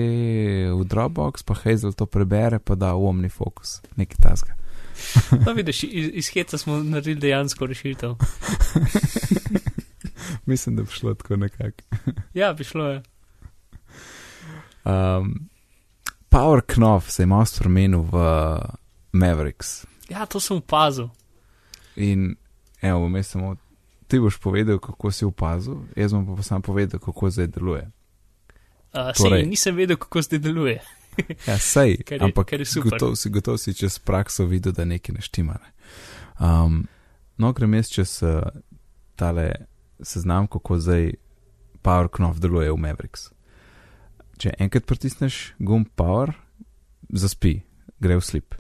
[0.73, 4.55] v Dropbox, pa Hazel to prebere, pa da v OmniFocus, nekaj tasga.
[5.43, 8.15] No, vidiš, iz, iz Heca smo naredili dejansko rešitev.
[10.47, 11.83] Mislim, da bi šlo tako nekako.
[12.35, 13.03] ja, bi šlo je.
[14.85, 15.49] Um,
[16.29, 18.19] Power Knopf se je malo spremenil v
[19.13, 19.87] Mavericks.
[20.09, 21.09] Ja, to sem opazil.
[21.97, 22.37] In,
[22.83, 23.57] evo, mi samo,
[24.09, 27.91] ti boš povedal, kako si opazil, jaz bom pa sam povedal, kako zdaj deluje.
[28.93, 30.83] Uh, torej, sej, nisem vedel, kako zdaj deluje.
[31.49, 32.51] ja, sej, je, ampak
[32.83, 35.55] gotov si, gotov si čez prakso videl, da nekaj neštima.
[35.55, 35.71] Ne.
[36.47, 36.87] Um,
[37.37, 38.43] no, grem jaz čez uh,
[39.17, 39.55] tale
[40.01, 41.13] seznam, kako zdaj
[41.83, 43.35] Power Knopf deluje v Mavericks
[44.41, 46.35] če enkrat pritisneš gumb Power,
[47.13, 47.59] zaspi,
[48.03, 48.57] gre v slip.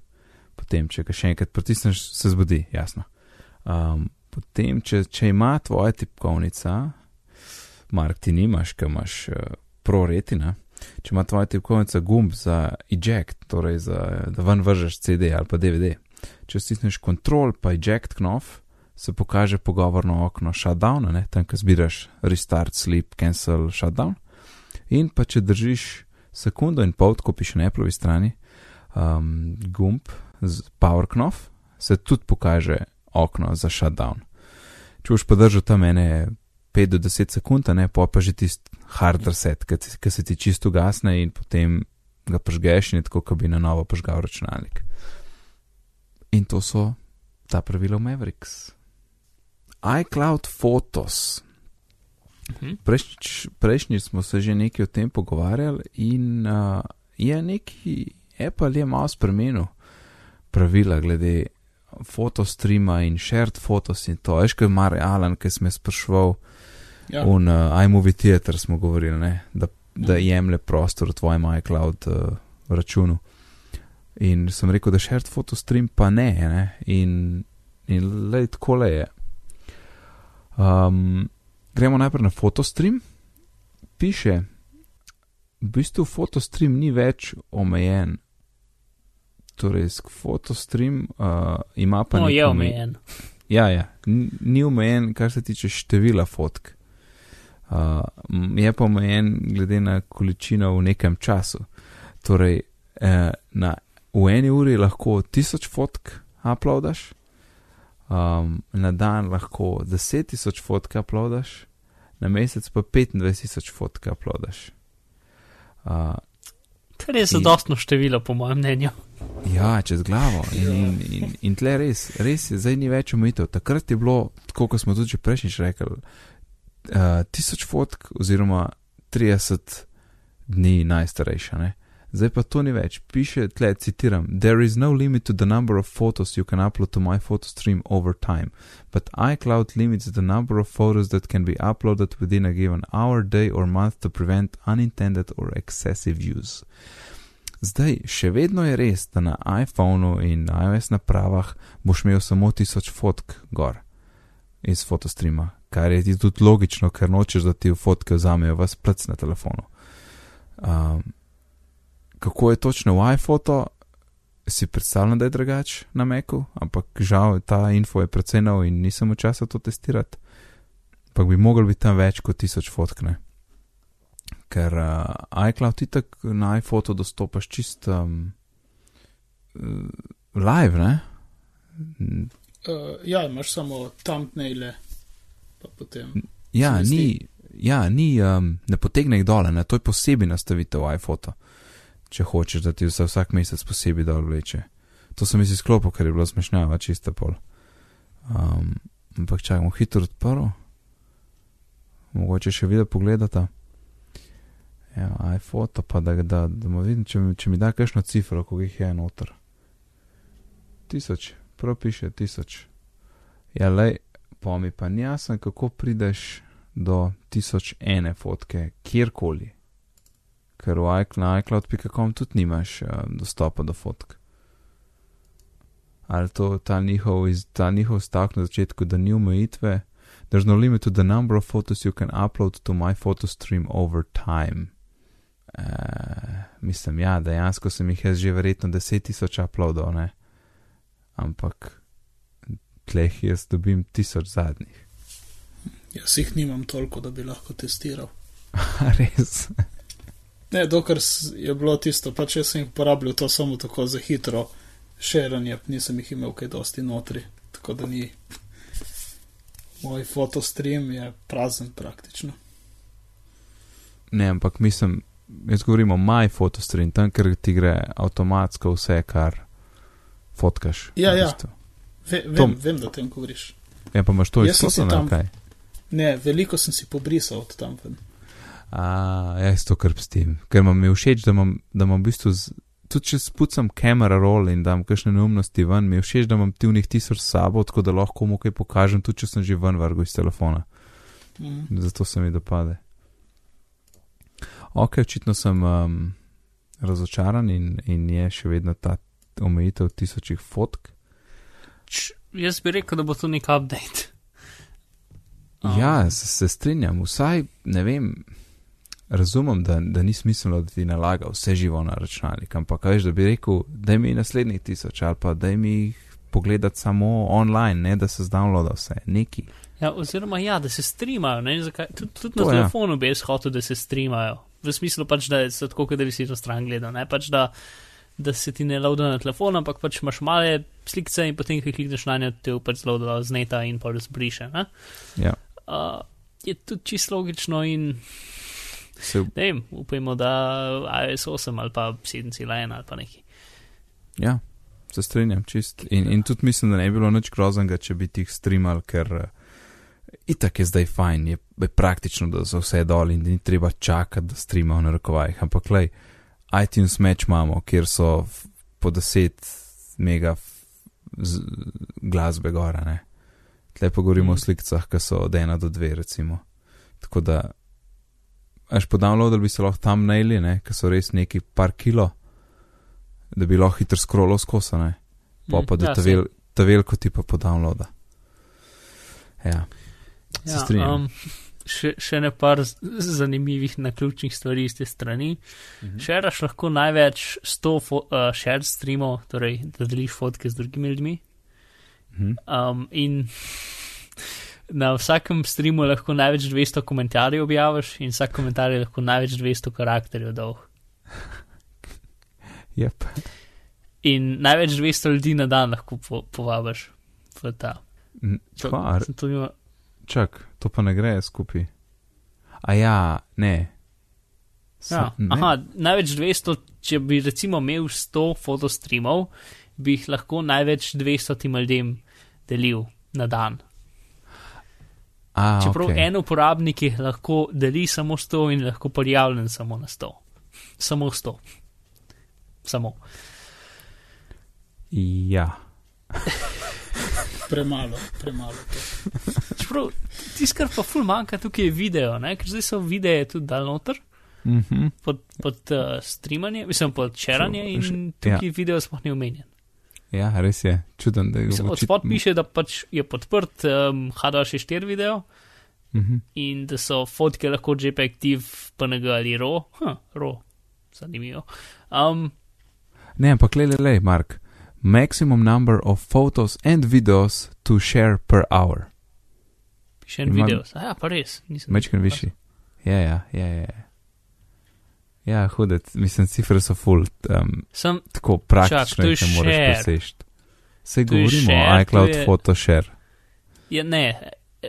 [0.59, 3.07] Potem, če ga še enkrat pritisneš, se zbudi, jasno.
[3.65, 6.77] Um, potem, če, če ima tvoja tipkovnica,
[7.95, 10.55] Mark, ti nimaš, ki imaš uh, proretina,
[11.03, 14.01] če ima tvoja tipkovnica gumb za eject, torej za,
[14.35, 15.95] da ven vržeš CD ali pa DVD,
[16.51, 18.59] če stisneš Control pa eject knof,
[18.97, 24.15] se pokaže pogovorno okno shutdown, tam, kjer zbiraš restart, sleep, cancel, shutdown.
[24.91, 28.33] In pa če držiš sekundo in pol, ko piše na Appleovi strani,
[28.95, 30.09] um, gumb
[30.41, 32.79] z Power Knopf, se tudi pokaže
[33.13, 34.23] okno za shutdown.
[35.03, 36.29] Če boš pa držal tam ene
[36.75, 40.71] 5 do 10 sekund, ne pa pa že tisti hard reset, ki se ti čisto
[40.71, 41.83] gasne in potem
[42.27, 44.83] ga požgeš in tako, kot bi na novo požgal računalnik.
[46.33, 46.95] In to so
[47.47, 48.74] ta pravila v Mavericks.
[49.85, 51.43] iCloud Photos.
[52.51, 52.75] Mhm.
[52.85, 56.81] Prejšnjič, prejšnjič smo se že nekaj o tem pogovarjali in uh,
[57.17, 59.65] je neki Apple je malo spremenil
[60.51, 61.47] pravila glede
[62.03, 64.37] fotostreama in shared fotos in to.
[64.37, 66.35] Veš, kaj je Mare Alan, ki sem jaz sprašval
[67.11, 67.25] ja.
[67.25, 70.23] v uh, iMovie Theater, smo govorili, ne, da, da mhm.
[70.23, 72.37] jemlje prostor v tvojem iCloud uh,
[72.69, 73.19] računu.
[74.23, 76.65] In sem rekel, da shared fotostream pa ne, ne?
[76.87, 77.45] in,
[77.91, 79.07] in le tako je.
[80.57, 81.29] Um,
[81.75, 83.01] Gremo najprej na fotostream.
[83.99, 84.43] Piše,
[85.61, 88.19] v bistvu fotostream ni več omejen.
[89.59, 92.23] Torej, fotostream uh, ima pa nekaj.
[92.23, 92.95] No, je omejen.
[93.49, 93.89] Ja, ja,
[94.41, 96.73] ni omejen, kar se tiče števila fotk.
[97.71, 98.03] Uh,
[98.57, 101.65] je pa omejen glede na količino v nekem času.
[102.25, 102.61] Torej,
[103.01, 103.75] eh, na,
[104.15, 106.13] v eni uri lahko tisoč fotk
[106.45, 107.13] uploadaš,
[108.09, 111.65] um, na dan lahko 10.000 fotk uploadaš,
[112.21, 114.71] na mesec pa 25.000 fotk uploadaš.
[115.85, 116.15] Uh,
[116.97, 118.91] Kar je zadostno število, po mojem mnenju.
[119.55, 120.45] Ja, čez glavo.
[120.53, 123.51] In, in, in, in tle res, res je, zdaj ni več omejitev.
[123.53, 128.69] Takrat je bilo, tako kot smo tudi prejšnjič rekli, uh, 1000 fotk oziroma
[129.13, 129.85] 30
[130.47, 131.59] dni najstarejša.
[131.59, 131.75] Ne?
[132.15, 133.01] Zdaj pa to ni več.
[133.11, 136.93] Piše tle, citiram: There is no limit to the number of photos you can upload
[136.95, 138.53] to my photo stream over time,
[138.93, 143.23] but iCloud limits the number of photos that can be uploaded within a given hour,
[143.23, 146.63] day or month to prevent unintended or excessive use.
[147.65, 152.93] Zdaj, še vedno je res, da na iPhonu in iOS napravah boš imel samo 1000
[152.95, 153.81] fotk gor
[154.63, 159.17] iz fotostreama, kar je tudi logično, ker nočeš, da ti fotke vzamejo vas plc na
[159.19, 159.67] telefonu.
[160.63, 161.03] Um,
[162.25, 163.67] kako je točno v iPhoto,
[164.49, 168.81] si predstavljam, da je drugače na Meku, ampak žal ta info je precej nov in
[168.81, 170.17] nisem v času to testirati.
[171.09, 173.17] Ampak bi mogel biti tam več kot tisoč fotkne.
[174.49, 178.33] Ker uh, iCloud ti tako na iPhoto dostopaš čist um,
[180.35, 180.93] live, ne?
[182.01, 184.75] Uh, ja, imaš samo thumbnaile,
[185.63, 186.13] pa potem.
[186.53, 187.19] Ja, ni,
[187.53, 189.65] ja, ni, um, ne potegne jih dole, ne?
[189.65, 191.37] to je posebej nastavitev iPhoto,
[192.09, 194.63] če hočeš, da ti se vsak mesec posebej dol vleče.
[195.15, 197.37] To sem si sklopil, ker je bilo smešnjava, čiste pol.
[198.31, 198.75] Um,
[199.19, 200.49] ampak čakamo, hitro odprl.
[202.15, 203.47] Mogoče še video pogledata.
[204.97, 208.63] Ja, iPhoto pa da, da, da mu vidim, če, če mi da kakšno cifro, koliko
[208.63, 209.33] jih je noter.
[210.89, 212.67] Tisoč, prav piše tisoč.
[213.59, 213.99] Ja, lej,
[214.41, 216.43] pa mi pa ni jasno, kako prideš
[216.75, 219.51] do tisoč ene fotke, kjerkoli.
[220.65, 220.81] Ker
[221.17, 224.15] na iCloud.com tudi nimaš uh, dostopa do fotk.
[226.07, 229.81] Ali to ta njihov, ta njihov stavek na začetku, da ni omejitve.
[230.31, 233.67] There's no limit to the number of photos you can upload to my photo stream
[233.71, 234.67] over time.
[235.59, 235.65] Uh,
[236.61, 240.09] mislim, ja, dejansko sem jih jaz že verjetno 10.000 uploadov, ne.
[241.15, 241.81] Ampak
[242.85, 244.87] tleh jaz dobim tisoč zadnjih.
[245.95, 248.09] Jaz jih nimam toliko, da bi lahko testiral.
[248.99, 249.49] Res.
[250.55, 250.99] Ne, dokler
[251.37, 254.47] je bilo tisto, pač jaz sem jih uporabljal to samo tako za hitro
[254.99, 258.11] širanje, nisem jih imel kaj dosti notri, tako da ni.
[259.83, 262.33] Moj fotostream je prazen praktično.
[264.11, 265.03] Ne, ampak mislim,
[265.51, 269.41] jaz govorim o my photostream, tam, ker ti gre avtomatsko vse, kar
[270.39, 270.91] fotkaš.
[270.97, 271.33] Ja, ja.
[272.11, 272.57] Ve, vem, Tom.
[272.63, 273.55] vem, da o tem govoriš.
[273.93, 275.29] Ja, pa imaš to izklopljeno, kaj?
[275.91, 277.97] Ne, veliko sem si pobrisal od tam ven.
[278.71, 278.85] A,
[279.39, 282.55] jaz to krpstim, ker imam je všeč, da imam, da imam v bistvu, z,
[282.91, 286.53] tudi če spucam kamera roll in dam kakšne neumnosti ven, mi je všeč, da imam
[286.53, 289.59] ti v njih tisoč sabo, tako da lahko komu kaj pokažem, tudi če sem že
[289.61, 290.65] ven vrgel iz telefona.
[291.39, 291.81] Mhm.
[291.83, 292.77] Zato se mi dopade.
[294.75, 296.13] Ok, očitno sem um,
[296.81, 298.97] razočaran in, in je še vedno ta
[299.41, 300.91] omejitev tisočih fotk.
[301.87, 304.11] Č, jaz bi rekel, da bo to nek update.
[305.63, 308.11] Um, Ja, se, se strinjam, vsaj ne vem.
[309.09, 313.13] Razumem, da, da ni smiselno, da ti nalaga vse živo na računalnik, ampak veš, da
[313.13, 315.97] bi rekel, da mi naslednjih tisoč ali pa da mi jih
[316.31, 319.43] pogledati samo online, ne da se zdownloada vse, neki.
[319.81, 321.41] Ja, oziroma, ja, da se streamajo.
[321.41, 322.57] ne, zakaj- Tudi, tudi na To, ja.
[322.57, 324.37] telefonu bi jaz hotel, da se streamajo.
[324.63, 326.93] V smislu pač, da je tako, kot da bi si to stran gledal.
[326.93, 327.07] Ne?
[327.07, 327.53] Pač, da,
[328.19, 331.73] da se ti ne lauda na telefon, ampak pač imaš male slikce in potem, ko
[331.73, 334.51] klikneš na njo, te pač zlauda z neta in pa razbriše.
[335.17, 335.35] Ja,
[335.67, 336.01] Uh,
[336.45, 337.95] je tudi čisto logično in
[339.05, 340.31] se, ne vem, upajmo, da
[341.11, 343.23] iOS 8 ali pa 7.1 ali pa neki.
[344.19, 344.39] ja,
[344.95, 345.87] se strinjam čist.
[345.91, 348.81] In, in tudi mislim, da ne bi bilo nič groznega, če bi ti jih streamal,
[348.87, 349.25] ker uh,
[350.27, 354.27] itak je zdaj fajn, je, je praktično, da so vse dol in ni treba čakati,
[354.27, 355.43] da streama v narekovajih.
[355.43, 355.89] Ampak, lej,
[356.63, 358.27] iTunes Match imamo, kjer so
[358.79, 359.33] po 10
[359.99, 360.37] mega
[361.97, 362.99] glasbe gora, ne.
[363.73, 364.35] Tle pa govorimo Mm.
[364.35, 366.39] o slikicah, ki so od 1 do 2, recimo.
[367.01, 367.51] Tako da,
[368.75, 372.09] až po downloadu bi se lahko tam naili, ne, ki so res neki par kilo,
[373.31, 374.93] da bi lahko hitro scrollal skozi, ne.
[375.47, 376.23] Pa Mm, pa da ja, ta, vel,
[376.57, 377.87] ta veliko ti pa po downloada.
[379.45, 379.67] Ja,
[380.45, 381.03] se strinjam.
[381.05, 381.09] um,
[381.69, 385.35] še, še ne par zanimivih naključnih stvari iz te strani.
[385.83, 385.99] Mhm.
[386.01, 391.15] Šeraš lahko največ 100 fo- uh, share streamov, torej da deliš fotke z drugimi ljudmi.
[392.17, 392.33] Mhm.
[392.47, 393.29] Um, in
[394.73, 399.73] na vsakem streamu lahko največ 200 komentarjev objaviš, in vsak komentar je lahko največ 200
[399.73, 400.57] karakterjev dolg.
[402.75, 403.05] Yep.
[404.11, 406.89] In največ 200 ljudi na dan lahko po, povabiš
[407.43, 407.77] v ta.
[408.23, 409.49] Mm, To- to
[410.07, 411.67] čak, to pa ne gre skupaj.
[412.67, 413.71] A ja, ne.
[414.81, 415.29] Sa, Ja, ne.
[415.31, 419.31] aha, največ 200, če bi recimo imel 100 fotostreamov,
[419.77, 422.03] bi jih lahko največ 200 ljudem
[422.49, 422.85] delil
[423.15, 423.61] na dan.
[425.35, 426.07] A, Čeprav okay.
[426.07, 430.11] en uporabnik jih lahko deli samo 100 in lahko prijavljen samo na 100.
[430.79, 431.35] Samo 100.
[432.65, 432.93] Samo.
[435.31, 435.51] Ja.
[437.51, 438.55] Premalo, premalo.
[439.59, 439.91] Čeprav
[440.39, 442.37] tisto, kar pa ful manjka tukaj je video, ne?
[442.37, 444.01] ker zdaj so videe tudi dal noter
[444.45, 444.87] Mhm.
[445.03, 448.53] pod, pod uh, streamanje, mislim pod šeranje in tukaj ja.
[448.57, 449.47] video sploh ni omenjen.
[450.15, 450.83] Ja, res je.
[450.97, 455.23] Čuden, da je Mislim, od očit- spod piše, da pač je podprt um, H264 video
[455.93, 456.17] Mhm.
[456.35, 459.61] in da so fotke lahko JPEG, TIFF, PNG ali RAW.
[459.73, 460.41] Huh, RAW,
[460.93, 461.43] zanimivo.
[461.91, 462.31] Um,
[463.17, 464.41] Ne, ampak le, le, le, Mark.
[464.81, 468.91] Maximum number of photos and videos to share per hour.
[470.01, 470.63] Piše en video.
[470.75, 471.43] Ja, pa res.
[471.49, 471.73] Nisem.
[471.73, 472.33] Mečken višji.
[472.85, 473.67] Ja, ja, ja, ja.
[475.27, 475.41] Ja.
[475.41, 480.13] Ja, hude, mislim, cifre so full, um, Sem, tako praktično je jih ne moreš
[480.95, 482.91] To je govorimo share, o iCloud je- Photoshare.
[483.71, 484.21] ja, ne,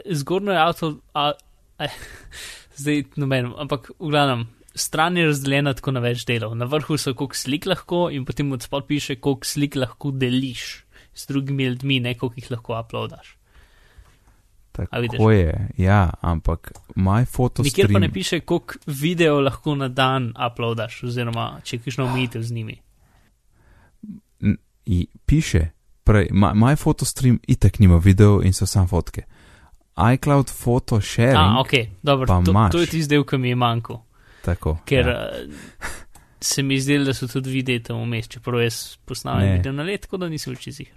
[0.06, 1.32] zgornjo je avto, a,
[1.78, 1.88] a,
[2.80, 6.56] zdaj noben, ampak v glavnem, stran je razdeljena tako na več delov.
[6.56, 10.86] Na vrhu so koliko slik lahko in potem od spod piše, koliko slik lahko deliš
[11.14, 13.38] s drugimi ljudmi, ne koliko jih lahko uploadaš.
[14.76, 17.66] Tako je, ja, ampak moj fotostream.
[17.66, 22.42] Nikjer pa ne piše, koliko video lahko na dan uploadaš, oziroma če kiš na omejitev
[22.44, 22.82] z njimi.
[24.86, 25.68] I- piše,
[26.04, 29.24] prej, my, my photostream itek nima video in so sam fotke.
[30.14, 31.72] iCloud photo sharing, A, ok,
[32.04, 32.72] dobro, to, imaš.
[32.72, 34.02] to je tisti del, ki mi je manjkal.
[34.46, 34.78] tako.
[34.86, 35.14] Ker ja.
[35.14, 35.30] ja.
[36.42, 40.02] se mi zdi, da so tudi videi tam vmes, čeprav jaz posnamem video na let,
[40.02, 40.92] tako da nisem več izjih.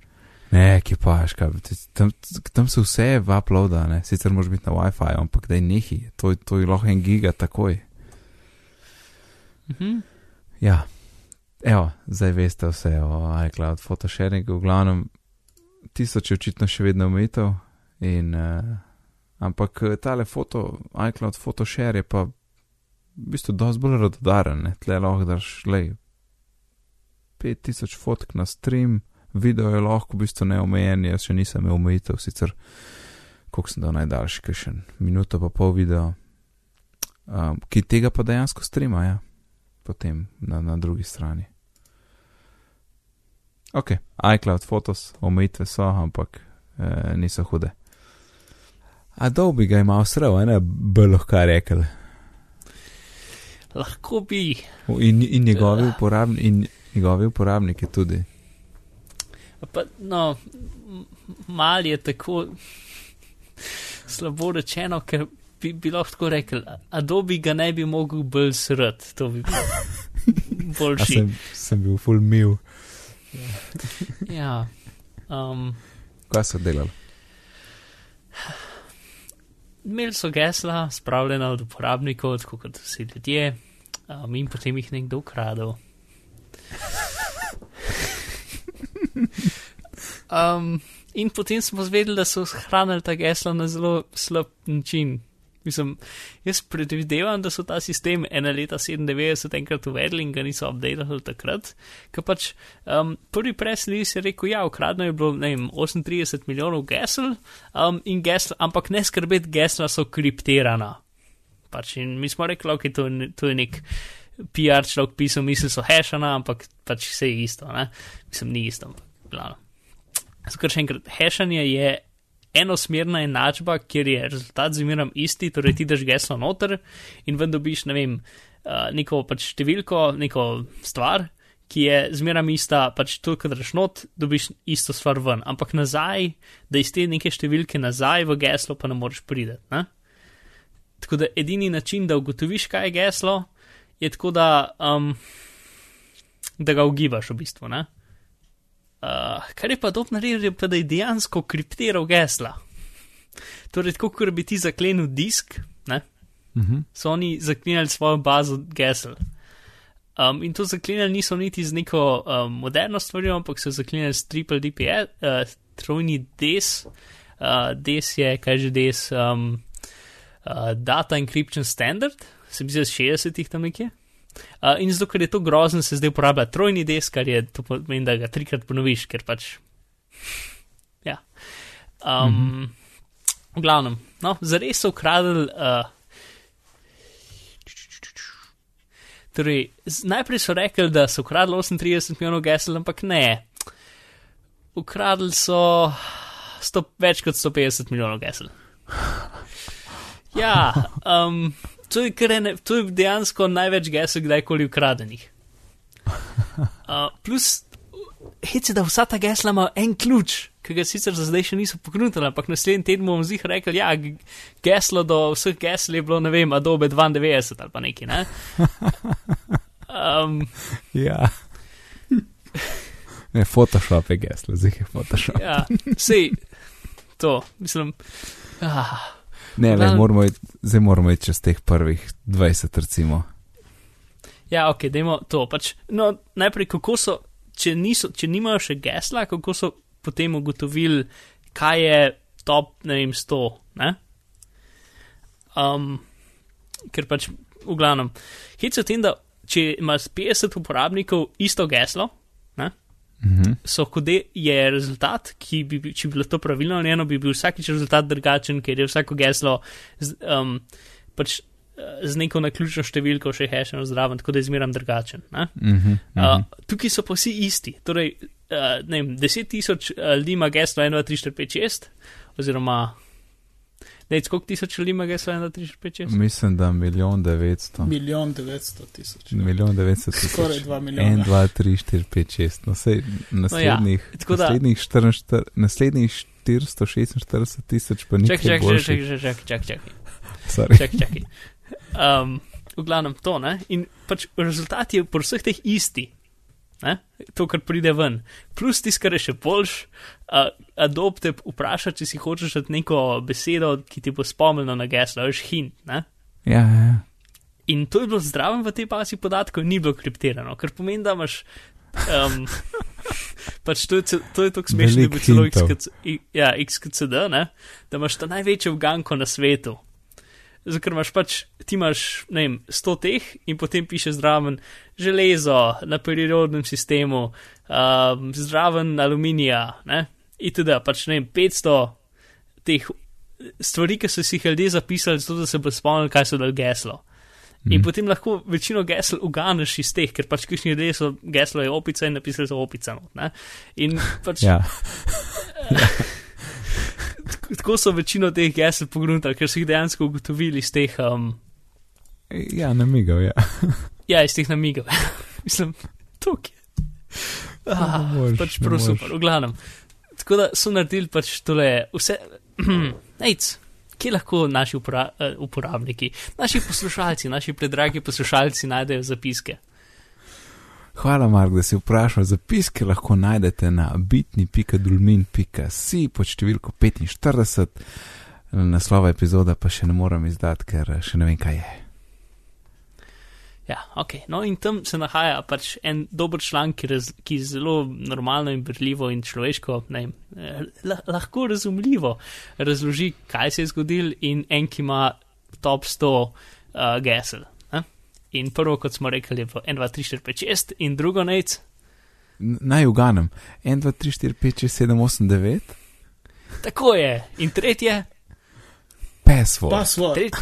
[0.51, 1.51] Ne, ki paš, kaj,
[1.93, 2.11] tam,
[2.53, 4.01] tam se vse v uploada, ne?
[4.05, 7.33] sicer moraš biti na WiFi, ampak da je nehi, to, to je lahko en giga
[7.33, 7.77] takoj.
[9.69, 9.99] Mhm.
[10.61, 10.87] Ja,
[11.63, 15.05] evo, zdaj veste vse o iCloud photosharingu, v glavnem
[15.93, 17.53] tisoč je očitno še vedno omejitev,
[18.01, 18.77] in, uh,
[19.39, 20.79] ampak eh, tale foto,
[21.09, 22.33] iCloud photoshare je pa v
[23.35, 24.75] bistvu dosti bolj radodaren, ne?
[24.81, 25.93] tle lahko daš, lej,
[27.43, 29.01] 5000 fotk na stream,
[29.39, 32.55] video je lahko v bistvu neomejen, jaz še nisem imel omejitev, sicer
[33.51, 36.13] koliko sem dal najdaljši, kaj še minuto pa pol video,
[37.27, 39.17] um, ki tega pa dejansko streama, ja
[39.89, 41.47] potem na, na drugi strani.
[43.73, 43.91] Ok,
[44.35, 46.41] iCloud Photos, omejitve so, ampak
[46.79, 47.71] eh, niso hude.
[49.17, 51.85] Adobe ga ima vsrev, ne bi lahko rekel.
[53.75, 54.57] Lahko bi,
[54.89, 58.23] In, in, njegovi uporabni, in njegovi uporabniki tudi.
[59.67, 60.37] Pa, no,
[61.47, 62.47] mal je tako
[64.07, 65.27] slabo rečeno, ker
[65.61, 69.59] bi, bi lahko tako rekel, Adobe ga ne bi mogel bolj srd, to bi bilo
[70.69, 71.13] A boljši.
[71.13, 72.57] sem, sem bil full mil.
[74.31, 74.67] Ja.
[75.29, 75.75] Um,
[76.29, 76.91] Kaj so delali?
[79.85, 83.57] Imeli so gesla, spravljena od uporabnikov, tako kot vsi ljudje,
[84.09, 85.75] um, in potem jih nekdo ukradel.
[90.31, 90.81] Um,
[91.15, 95.21] in potem smo zvedeli, da so shranili ta gesla na zelo slab način.
[95.65, 95.97] Mislim,
[96.45, 101.25] jaz predvidevam, da so ta sistem ena leta 97 enkrat uvedli in ga niso updated
[101.27, 101.75] takrat,
[102.15, 102.53] ker pač
[102.87, 107.35] um, prvi press release je rekel, ja, ukradno je bilo, ne vem, 38 milijonov gesel,
[107.75, 110.95] um, in gesla, ampak ne skrbeti, gesla so kriptirana.
[111.75, 113.83] Pač in mi smo rekli, ok, to, je to je nek
[114.55, 117.91] PR človek pisal, misli so hashana, ampak pač vse je isto, ne?
[118.31, 119.57] Mislim, ni isto, ampak glavno.
[120.49, 121.97] Skor še enkrat, hashanje je
[122.57, 126.79] enosmerna enačba, kjer je rezultat zmeram isti, torej ti daš geslo noter
[127.29, 128.15] in ven dobiš, ne vem,
[128.65, 130.47] uh, neko pač številko, neko
[130.87, 131.29] stvar,
[131.69, 136.33] ki je zmeram ista, pač to, kar daš not, dobiš isto stvar ven, ampak nazaj,
[136.73, 139.59] da iz te neke številke nazaj v geslo pa ne moreš priti.
[139.75, 139.85] Ne?
[141.05, 143.37] Tako da edini način, da ugotoviš, kaj je geslo,
[144.01, 144.49] je tako, da,
[144.81, 145.13] um,
[146.57, 147.69] da ga ugibaš v bistvu.
[147.69, 147.85] Ne?
[149.03, 152.57] Uh, kar je pa dob naredil, je pa da je dejansko kriptiral gesla.
[153.71, 156.01] Torej, tako kot bi ti zaklenil disk, ne,
[156.57, 156.79] Mhm.
[156.95, 159.15] so oni zaklenili svojo bazo gesel.
[160.19, 164.27] Um, in to zaklenili niso niti z neko um, moderno stvarjo, ampak so zaklenili s
[164.27, 166.87] triple DPS, uh, trojni DES.
[166.87, 169.63] Uh, DES je, kaj že DES, um,
[170.47, 172.19] uh, Data Encryption Standard,
[172.51, 173.91] se mi zdi, iz 60-ih tam nekje.
[174.63, 177.63] Uh, in zato, ker je to grozen, se zdaj uporablja trojni disk, kar je to
[177.67, 179.57] pomeni, da ga trikrat ponoviš, ker pač.
[181.07, 181.19] Ja.
[182.05, 182.69] Um, mm -hmm.
[183.57, 185.49] V glavnem, no, zares so ukradli.
[185.55, 185.87] Uh,
[189.33, 189.71] torej,
[190.05, 193.47] najprej so rekli, da so ukradli 38 milijonov gesel, ampak ne.
[194.75, 195.93] Ukradli so
[196.61, 198.51] sto, več kot 150 milijonov gesel.
[200.37, 200.75] Ja,
[201.07, 201.55] um,
[201.89, 205.29] to, je kar ene, to je dejansko največ gesel, kdajkoli ukradenih.
[206.89, 207.63] Uh, plus,
[208.43, 210.33] hece, da vsa ta gesla ima en ključ,
[210.65, 213.91] ki ga sicer za zdaj še niso poknutili, ampak naslednji teden bomo zih rekli, ja,
[213.95, 214.15] g-
[214.65, 218.25] geslo do vseh gesel je bilo, ne vem, Adobe 92 ali pa neki, ne?
[219.87, 220.41] Um,
[221.07, 221.29] Ja.
[223.37, 225.37] Ne, Photoshop je geslo, zdaj je Photoshop.
[225.41, 225.61] ja,
[225.97, 226.31] sej,
[227.17, 227.93] to, mislim.
[228.65, 228.97] Ah.
[229.59, 233.23] Ne, le, moramo iti, zdaj moramo iti čez teh prvih 20, recimo.
[234.51, 235.45] Ja, ok, dajmo to.
[235.51, 237.17] Pač, no, najprej, kako so,
[237.59, 239.73] če, niso, če nimajo še gesla, kako so
[240.05, 241.05] potem ugotovili,
[241.59, 242.01] kaj je
[242.49, 243.41] top, ne vem, 100.
[243.83, 243.93] Ne?
[245.59, 245.99] Um,
[246.95, 247.29] ker pač,
[247.65, 248.13] v glavnem,
[248.63, 249.17] hit se v tem, da
[249.49, 252.09] če imaš 50 uporabnikov isto geslo,
[252.61, 252.71] ne?
[253.25, 253.53] Mhm.
[253.65, 257.73] so kode je rezultat, ki bi, če bi bilo to pravilno narejeno, bi bil vsakič
[257.73, 259.57] rezultat drugačen, ker je vsako geslo
[259.99, 260.61] z, um,
[261.19, 265.27] pač, eh, z neko naključno številko še hešeno zraven, tako da je zmeram drugačen.
[265.35, 265.49] Ne?
[265.59, 266.23] Mhm, mhm.
[266.23, 267.75] Uh, tukaj so pa vsi isti.
[267.83, 271.59] Torej, uh, ne vem, 10 tisoč uh, ljudi ima geslo 1, 2, 3, 4, 5,
[271.59, 271.91] 6,
[272.39, 272.81] oziroma.
[274.11, 276.11] Ne, koliko tisoč ljudi ima geslo 1, 2, 3, 4, 5, 6?
[276.11, 277.85] Mislim, da milijon devetsto.
[277.85, 279.33] Milijon devetsto tisoč.
[279.33, 280.31] Milijon devetsto tisoč.
[280.31, 281.25] Skoraj dva En, milijona.
[281.25, 282.67] dva, tri, štiri, pet, šest.
[282.67, 286.13] No, sej naslednjih, Ja, tako da- naslednjih, 44, naslednjih
[286.45, 288.85] 446 tisoč pa ni Čakaj, čakaj, boljši.
[288.87, 289.93] čakaj, čakaj, čakaj, čakaj, čakaj.
[290.49, 290.79] Sorry.
[290.79, 291.23] čakaj, čakaj.
[291.95, 292.41] Um,
[292.75, 293.59] v glavnem to, ne?
[293.69, 296.09] In pač rezultat je pri vseh teh isti.
[296.79, 296.99] Ne?
[297.35, 298.23] To, kar pride ven.
[298.55, 299.73] Plus tisto, kar je še boljš,
[300.33, 304.89] uh, Adobe te vpraša, če si hočeš dati neko besedo, ki ti bo spomnila na
[304.91, 305.75] geslo, veš hint.
[305.89, 306.05] Ne?
[306.45, 306.99] Ja, ja, ja.
[307.69, 311.13] In to je bilo zdravo v tej bazi podatkov, ni bilo kriptirano, kar pomeni, da
[311.13, 311.43] imaš.
[312.09, 312.47] Um,
[313.67, 315.45] pač to je, to je tako smešno, da bi celo.
[315.49, 315.93] XKC,
[316.37, 317.49] ja, XKCD, ne?
[317.91, 319.77] da imaš ta največjo uganko na svetu.
[320.65, 324.59] Zato, ker imaš pač, ti imaš, ne vem, 100 teh in potem piše zraven
[325.01, 327.29] železo na periodnem sistemu,
[327.69, 330.07] um, zraven aluminija, ne?
[330.39, 330.71] Itd.
[330.85, 331.77] Pač ne vem, 500
[332.65, 332.87] teh
[333.61, 336.53] stvari, ki so si jih ljudje zapisali, zato da se bo spomnili, kaj so dal
[336.53, 337.05] geslo.
[337.67, 337.83] In Mhm.
[337.85, 342.07] potem lahko večino gesel uganeš iz teh, ker pač kišni ljudje so geslo je opica
[342.07, 342.95] in napisali so opica.
[342.95, 343.31] not, ne.
[343.77, 344.59] In pač ja.
[347.57, 351.33] tako- so večino teh gesel pogruntali, ker so jih dejansko ugotovili iz teh, um,
[352.53, 353.33] ja, namigal, ja.
[354.13, 354.87] ja, iz teh namigov.
[355.45, 355.75] Mislim,
[356.21, 356.53] tukaj.
[357.69, 359.53] Ah, Ne moreš, pač prav super, v glavnem.
[360.29, 362.17] Tako da so naredili pač tole vse.
[363.23, 363.59] Nejc,
[363.97, 369.57] kje lahko naši upora, eh, uporabniki, naši poslušalci, naši predragi poslušalci najdejo zapiske?
[371.01, 372.25] Hvala, Mark, da si vprašal.
[372.25, 377.67] Zapiske lahko najdete na bitni.dulmin.si pod številko 45.
[378.53, 381.88] Naslova epizoda pa še ne morem izdati, ker še ne vem, kaj je.
[383.69, 384.15] Ja, ok.
[384.33, 388.63] No, in tam se nahaja pač en dober članek, ki, raz, ki zelo normalno in
[388.65, 392.15] brljivo in človeško, ne, vem, eh, lah, lahko razumljivo
[392.59, 395.13] razloži, kaj se je zgodil, in en, ki ima
[395.61, 396.33] top 100 uh,
[397.05, 397.45] gesel.
[397.73, 397.85] Ne?
[398.41, 401.59] In prvo, kot smo rekli, je 1, 2, 3, 4, 5, 6, in drugo nec.
[402.39, 403.29] Naj uganem.
[403.65, 405.61] 1, 2, 3, 4, 5, 6, 7, 8, 9.
[406.65, 407.13] Tako je.
[407.45, 408.05] In tretje,
[409.29, 409.71] Password.
[409.71, 410.15] Password.
[410.15, 410.37] tret...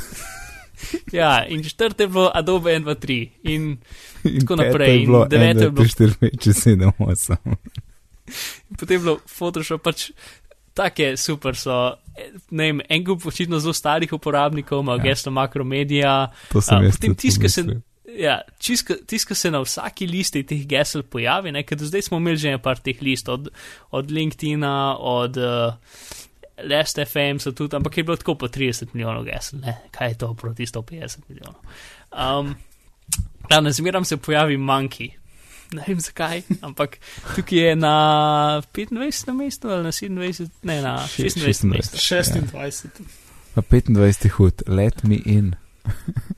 [1.12, 3.29] ja, in četrte je bilo Adobe 1, 2, 3.
[3.43, 3.77] In
[4.24, 7.37] In tako naprej, in deveto 1, je 2, bilo- 3, 4, 5, 6, 7, 8.
[8.79, 10.11] potem je bilo Photoshop pač.
[10.77, 11.72] Take super so,
[12.18, 14.97] eh, ne vem, en kup očitno zelo starih uporabnikov, ima Ja.
[14.97, 15.03] ja.
[15.03, 16.31] gesto makromedia.
[16.53, 17.64] To sem jaz potem tiska se,
[18.18, 22.18] ja, tiska, tiska se na vsaki listi teh gesel pojavi, ne, ker do zdaj smo
[22.20, 23.49] imeli že par teh list, od,
[23.91, 25.72] od LinkedIna, od uh,
[26.64, 30.18] Last FM so tudi, ampak je bilo tako po 30 milijonov gesel, ne, kaj je
[30.18, 31.61] to proti 150 milijonov.
[32.12, 32.54] Um,
[33.48, 35.11] Glavno, zmeram se pojavi manjki.
[35.72, 36.98] Ne vem zakaj, ampak
[37.34, 39.32] tukaj je na 25.
[39.34, 41.64] mestu ali na 27, ne na 26.
[41.64, 41.96] mestu.
[41.96, 42.88] 26.
[43.54, 45.54] Pa 25 hud, let me in.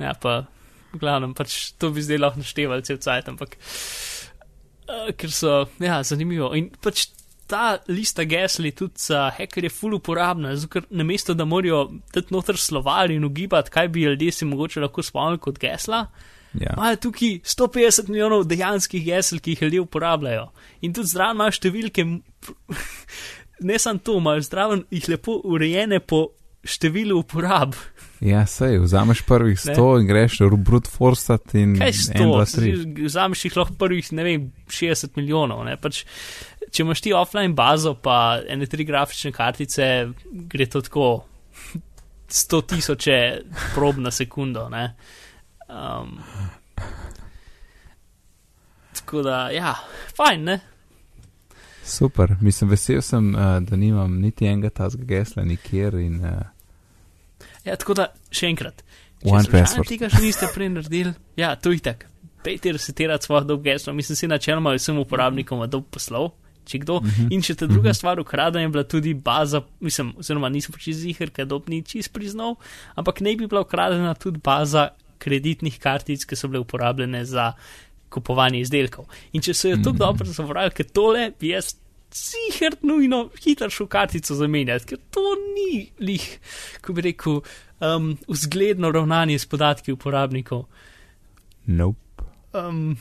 [0.00, 0.46] Ja, pa
[0.94, 6.00] v glavnem, pač to bi zdaj lahko naštevali cel cajt, ampak uh, ker so, ja,
[6.06, 6.54] zanimivo.
[6.56, 7.10] In pač
[7.50, 11.84] ta lista gesel je tudi za hekerje full uporabna, zato ker namesto da morajo
[12.14, 16.04] dati noter slovar in ugibati, kaj bi ljudje si mogoče lahko spomnili kot gesla,
[16.50, 16.72] Ja.
[16.74, 20.48] imajo tukaj 150 milijonov dejanskih gesel, ki jih ljudje uporabljajo.
[20.82, 22.02] In tudi zraven imajo številke,
[23.70, 26.24] ne samo to, imajo zraven jih lepo urejene po
[26.66, 27.76] številu uporab.
[28.20, 29.74] ja, sej, vzameš prvih Ne.
[29.78, 32.50] 100 in greš v brute forstat in Kaj 1, sto, 2,
[32.98, 33.04] 3.
[33.06, 35.62] vzameš jih lahko prvih, ne vem, 60 milijonov.
[35.64, 35.78] Ne?
[35.80, 36.02] Pač,
[36.70, 39.86] če imaš ti offline bazo, pa ene tri grafične kartice,
[40.52, 41.08] gre to tako
[42.30, 43.18] 100 tisoče
[43.74, 44.68] prob na sekundo.
[44.68, 44.94] Ne?
[45.68, 46.18] Um,
[48.94, 49.74] tako da, ja,
[50.16, 50.60] fajn, ne?
[51.84, 56.40] Super, mislim, vesel sem, uh, da nimam niti enega tazga gesla nikjer in uh,
[57.64, 58.84] Ja, tako da, še enkrat.
[59.20, 62.08] Če tega še niste prej naredili, ja, to je tako.
[62.40, 66.30] Pejte resetirati svoje dolg geslo, mislim si načeloma vsem uporabnikom Adobe poslal,
[66.70, 67.00] če kdo.
[67.02, 67.28] Mhm.
[67.34, 71.32] In če ta druga stvar ukradena je bila tudi baza, mislim, oziroma nisem čist zihar,
[71.34, 72.56] ker Adobe ni čist priznal,
[72.94, 74.90] ampak ne bi bila ukradena tudi baza
[75.20, 77.52] kreditnih kartic, ki so bile uporabljene za
[78.10, 79.06] kupovanje izdelkov.
[79.36, 81.74] In če so jo tako dobro zavrali, ker tole bi jaz
[82.10, 86.26] sicer nujno hitro šel kartico zamenjati, ker to ni lih,
[86.82, 87.40] ko bi rekel,
[87.80, 90.64] um, vzgledno ravnanje s podatki uporabnikov.
[91.70, 92.26] Nope.
[92.52, 92.96] Um,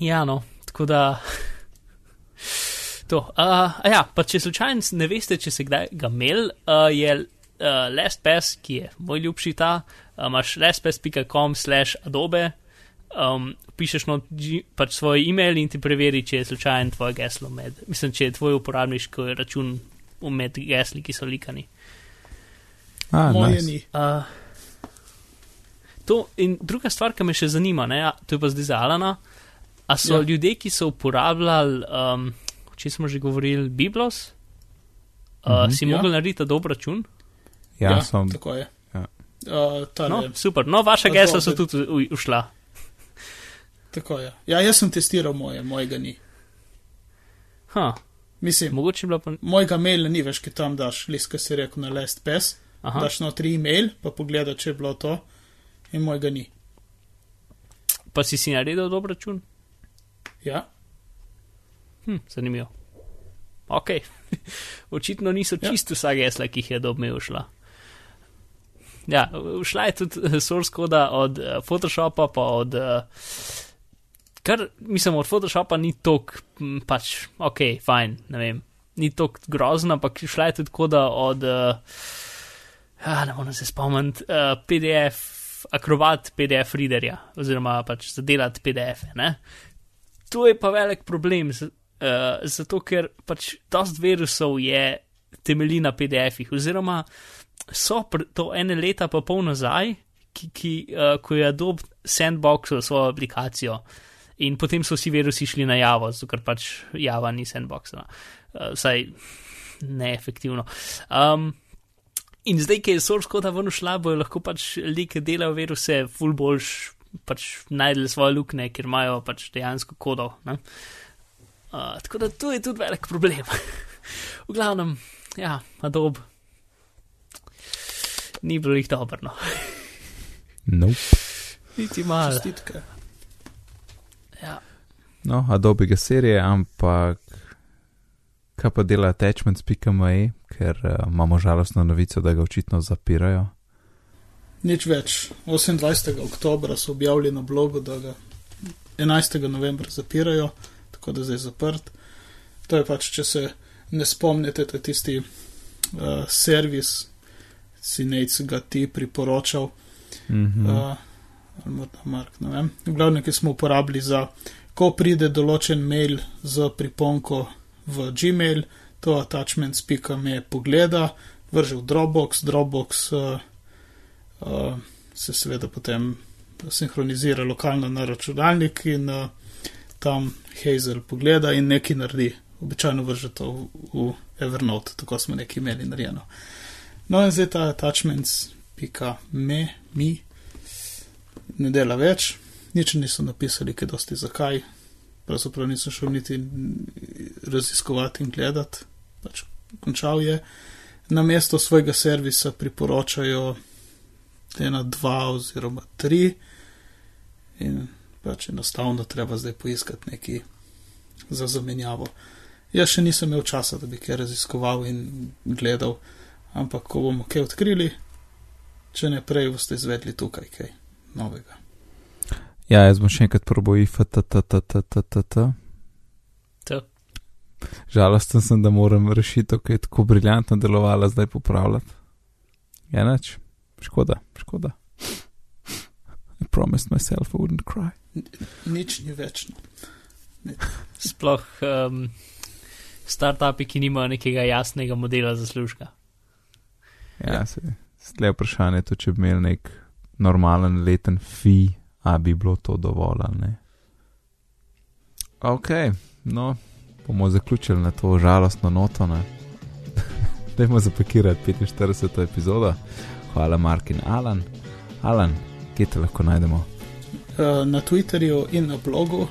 [0.00, 1.02] ja, no, tako da.
[3.06, 3.20] To.
[3.36, 7.26] Uh, ja, pa če slučajno ne veste, če se kdaj ga imel, uh, je uh,
[7.92, 12.46] LastPass, ki je moj ljubši ta, uh, imaš lastpass.com slash adobe,
[13.12, 14.30] um, pišeš not
[14.78, 18.36] pač svoj e-mail in ti preveri, če je slučajno tvoje geslo med, mislim, če je
[18.38, 19.76] tvoj uporabniški račun
[20.24, 21.66] med gesli, ki so likani.
[23.12, 23.66] A, Moje nice.
[23.68, 23.78] ni.
[23.92, 24.24] Uh,
[26.08, 29.16] to in druga stvar, ki me še zanima, ne, to je pa zdaj za Alana,
[29.86, 30.22] a so Ja.
[30.22, 32.34] ljudje, ki so uporabljali, um,
[32.76, 34.32] če smo že govorili, Biblos, uh,
[35.44, 35.52] Mhm.
[35.54, 35.96] mm -hmm, si Ja.
[35.96, 37.04] mogel narediti dober račun.
[37.80, 38.30] Ja, ja sem.
[38.30, 38.66] tako je.
[38.94, 39.04] ja.
[39.46, 42.50] Uh, No, super, no, vaša gesla so tudi u- ušla.
[43.90, 44.32] tako je.
[44.46, 46.16] Ja, jaz sem testiral moje, mojega ni.
[47.66, 47.94] Ha,
[48.40, 49.32] Mislim, mogoče je bila pa.
[49.40, 53.20] mojega maila ni več, ki tam daš, list, ki si rekel na LastPass, Aha, daš
[53.20, 55.18] notri e-mail, pa pogleda, če je bilo to,
[55.92, 56.50] in mojega ni.
[58.12, 59.42] pa si si naredil dober račun.
[60.44, 60.66] Ja,
[62.04, 62.68] Hm, zanimivo.
[63.68, 63.90] Ok,
[64.90, 65.70] očitno niso Ja.
[65.70, 67.44] čisto vsa gesla, ki jih je dobme ušla.
[69.06, 69.30] Ja,
[69.60, 72.74] ušla je tudi eh, source koda od uh, Photoshopa, pa od.
[72.74, 73.02] Uh,
[74.42, 78.62] kar mislim, od Photoshopa ni tok, m, pač ok, fajn, ne vem,
[78.96, 81.44] ni tok grozna, ampak šla je tudi koda od.
[81.44, 81.76] Uh,
[83.04, 89.32] ah, ne morem se spomniti, uh, PDF, akrobat PDF readerja, oziroma pač za delati PDF-e.
[90.32, 91.68] To je pa velik problem, z,
[92.02, 94.98] uh, zato ker pač dost virusov je
[95.44, 97.02] temelji na PDF-ih, oziroma
[97.70, 98.02] so
[98.34, 99.94] to ene leta pa pol nazaj,
[100.34, 103.78] ki, ki, uh, ko je Adobe sandboxil svojo aplikacijo
[104.44, 108.72] in potem so vsi virusi šli na Javo, zato ker pač Java ni sandboxena, uh,
[108.74, 109.06] vsaj
[109.84, 110.64] neefektivno.
[111.10, 111.52] Um,
[112.44, 116.36] In zdaj, ki je source koda ven šla, bojo lahko pač ki delajo viruse, full
[116.36, 116.66] boljš
[117.24, 120.32] pač najdel svoje lukne, ker imajo pač dejansko kodo.
[120.44, 120.58] ne.
[121.74, 123.42] Uh, tako da to je tudi velik problem.
[124.48, 124.96] v glavnem,
[125.36, 126.20] ja, Adobe.
[128.42, 129.32] Ni bilo jih dobro, no.
[130.66, 131.16] Nope.
[131.76, 132.32] Niti malo.
[132.32, 132.80] čestitke.
[134.42, 134.60] Ja.
[135.24, 137.18] No, Adobe ga serije, ampak
[138.56, 143.46] kaj pa dela attachments.me, ker uh, imamo žalostno novico, da ga očitno zapirajo.
[144.64, 145.16] Nič več.
[145.46, 146.20] 28.
[146.24, 148.14] oktober so objavili na blogu, da ga
[148.98, 149.38] 11.
[149.48, 150.50] novembra zapirajo,
[150.90, 151.90] tako da zdaj je zaprt.
[152.66, 153.42] To je pač, če se
[153.92, 155.26] ne spomnite, to je tisti uh,
[156.28, 156.94] servis,
[157.84, 159.70] si nec ga ti priporočal,
[160.30, 160.66] Mhm.
[160.70, 160.96] uh,
[161.64, 162.70] ali morda Mark, ne vem.
[162.86, 164.28] V glavnem, ki smo uporabili za,
[164.74, 167.42] ko pride določen mail z priponko
[167.86, 168.62] v Gmail,
[169.00, 171.10] to attachments.me pogleda,
[171.52, 173.42] vrže v Dropbox, Dropbox uh,
[174.40, 174.78] uh,
[175.14, 176.16] se seveda potem
[176.70, 179.28] sinhronizira lokalno na računalnik in uh,
[179.98, 182.34] tam Hazel pogleda in nekaj naredi.
[182.60, 186.26] Običajno vrže to v, v Evernote, tako smo nekaj imeli narejeno.
[187.08, 190.22] No in zdaj ta attachments.me, mi,
[191.58, 192.36] ne dela več,
[192.74, 194.62] nič niso napisali, kaj dosti zakaj,
[195.26, 196.40] pravzaprav nisem šel niti
[197.42, 198.86] raziskovati in gledati,
[199.22, 199.44] pač
[199.80, 200.38] končal je.
[201.08, 203.56] Na mesto svojega servisa priporočajo
[204.60, 206.34] ena, dva oziroma tri
[207.58, 207.86] in
[208.24, 210.40] pač enostavno treba zdaj poiskati neki
[211.30, 212.06] za zamenjavo.
[212.72, 215.98] Jaz še nisem imel časa, da bi kaj raziskoval in gledal,
[216.58, 217.90] ampak ko bomo kaj odkrili,
[218.94, 220.72] če ne prej, boste izvedli tukaj kaj
[221.14, 221.60] novega.
[222.70, 225.44] Ja, jaz bom še enkrat probal IFTTTTTT.
[226.70, 226.80] To.
[227.92, 231.92] Žalosten sem, da moram rešitev, ki je tako briljantno delovala, zdaj popravljati.
[232.94, 233.30] Je nič,
[233.84, 234.70] škoda, škoda.
[236.40, 237.90] I promised myself I wouldn't cry.
[238.66, 239.54] Nič ni večno.
[240.98, 242.08] Sploh um,
[243.06, 245.86] startupi, ki nimajo nekega jasnega modela zaslužka.
[247.20, 247.46] Ja, Ja.
[247.46, 247.60] se
[248.20, 249.70] je vprašanje, to, če bi imel nek
[250.18, 251.70] normalen leten fi,
[252.02, 253.52] a bi bilo to dovolj ali ne.
[255.40, 255.68] Ok,
[256.24, 256.56] no,
[257.06, 259.06] bomo zaključili na to žalostno noto.
[259.06, 259.22] ne.
[260.56, 262.22] Dajmo zapakirati 45.
[262.22, 262.74] epizodo.
[263.34, 264.42] Hvala, Mark in Alan.
[265.02, 265.34] Alan,
[265.76, 266.64] kje te lahko najdemo?
[267.38, 269.26] Uh, na Twitterju in na blogu,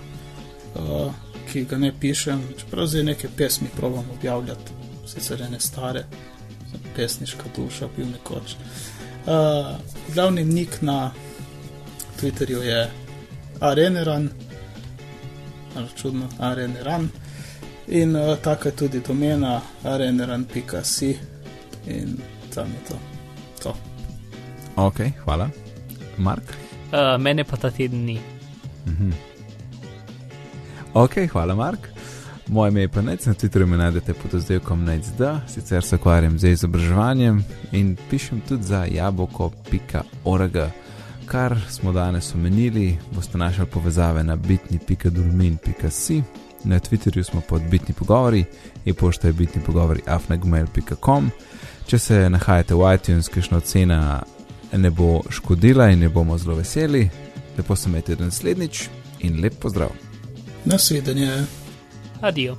[0.76, 1.14] uh,
[1.51, 4.76] ki ga ne pišem, čeprav zdaj neke pesmi provam objavljati,
[5.08, 6.04] sicer ne stare,
[6.95, 8.56] pesniška duša, bil nekoč.
[9.26, 9.80] Uh,
[10.14, 11.12] glavni nik na
[12.20, 12.91] Twitterju je
[13.60, 14.30] Areneran,
[15.76, 17.10] ali čudno, areneran.
[17.88, 21.18] In tako je tudi domena areneran.si
[21.88, 22.18] in
[22.56, 22.99] tam je to.
[23.64, 23.93] to.
[24.76, 25.49] Ok, hvala.
[26.17, 26.43] Mark?
[26.91, 28.19] Uh, mene pa ta teden ni.
[28.86, 29.11] Mhm.
[30.93, 31.89] Ok, hvala, Mark.
[32.47, 36.39] Moje ime je pa nec, na Twitterju me najdete pod oddelkom NECD, sicer se ukvarjam
[36.39, 40.57] z izobraževanjem in pišem tudi za jaboko.org.
[41.26, 46.24] Kar smo danes omenili, boste našli povezave na bitni.dulmin.si,
[46.63, 48.45] na Twitterju smo pod bitni pogovori,
[48.86, 51.32] e-pošta je bitni pogovori afnagmail.com.
[51.88, 54.24] Če se nahajate v iTunes, kišna ocena
[54.78, 57.09] ne bo škodila in ne bomo zelo veseli,
[57.57, 58.88] lepo se imejte do naslednjič
[59.19, 59.89] in lep pozdrav.
[60.65, 61.43] Nasvidenje.
[62.21, 62.57] Adijo.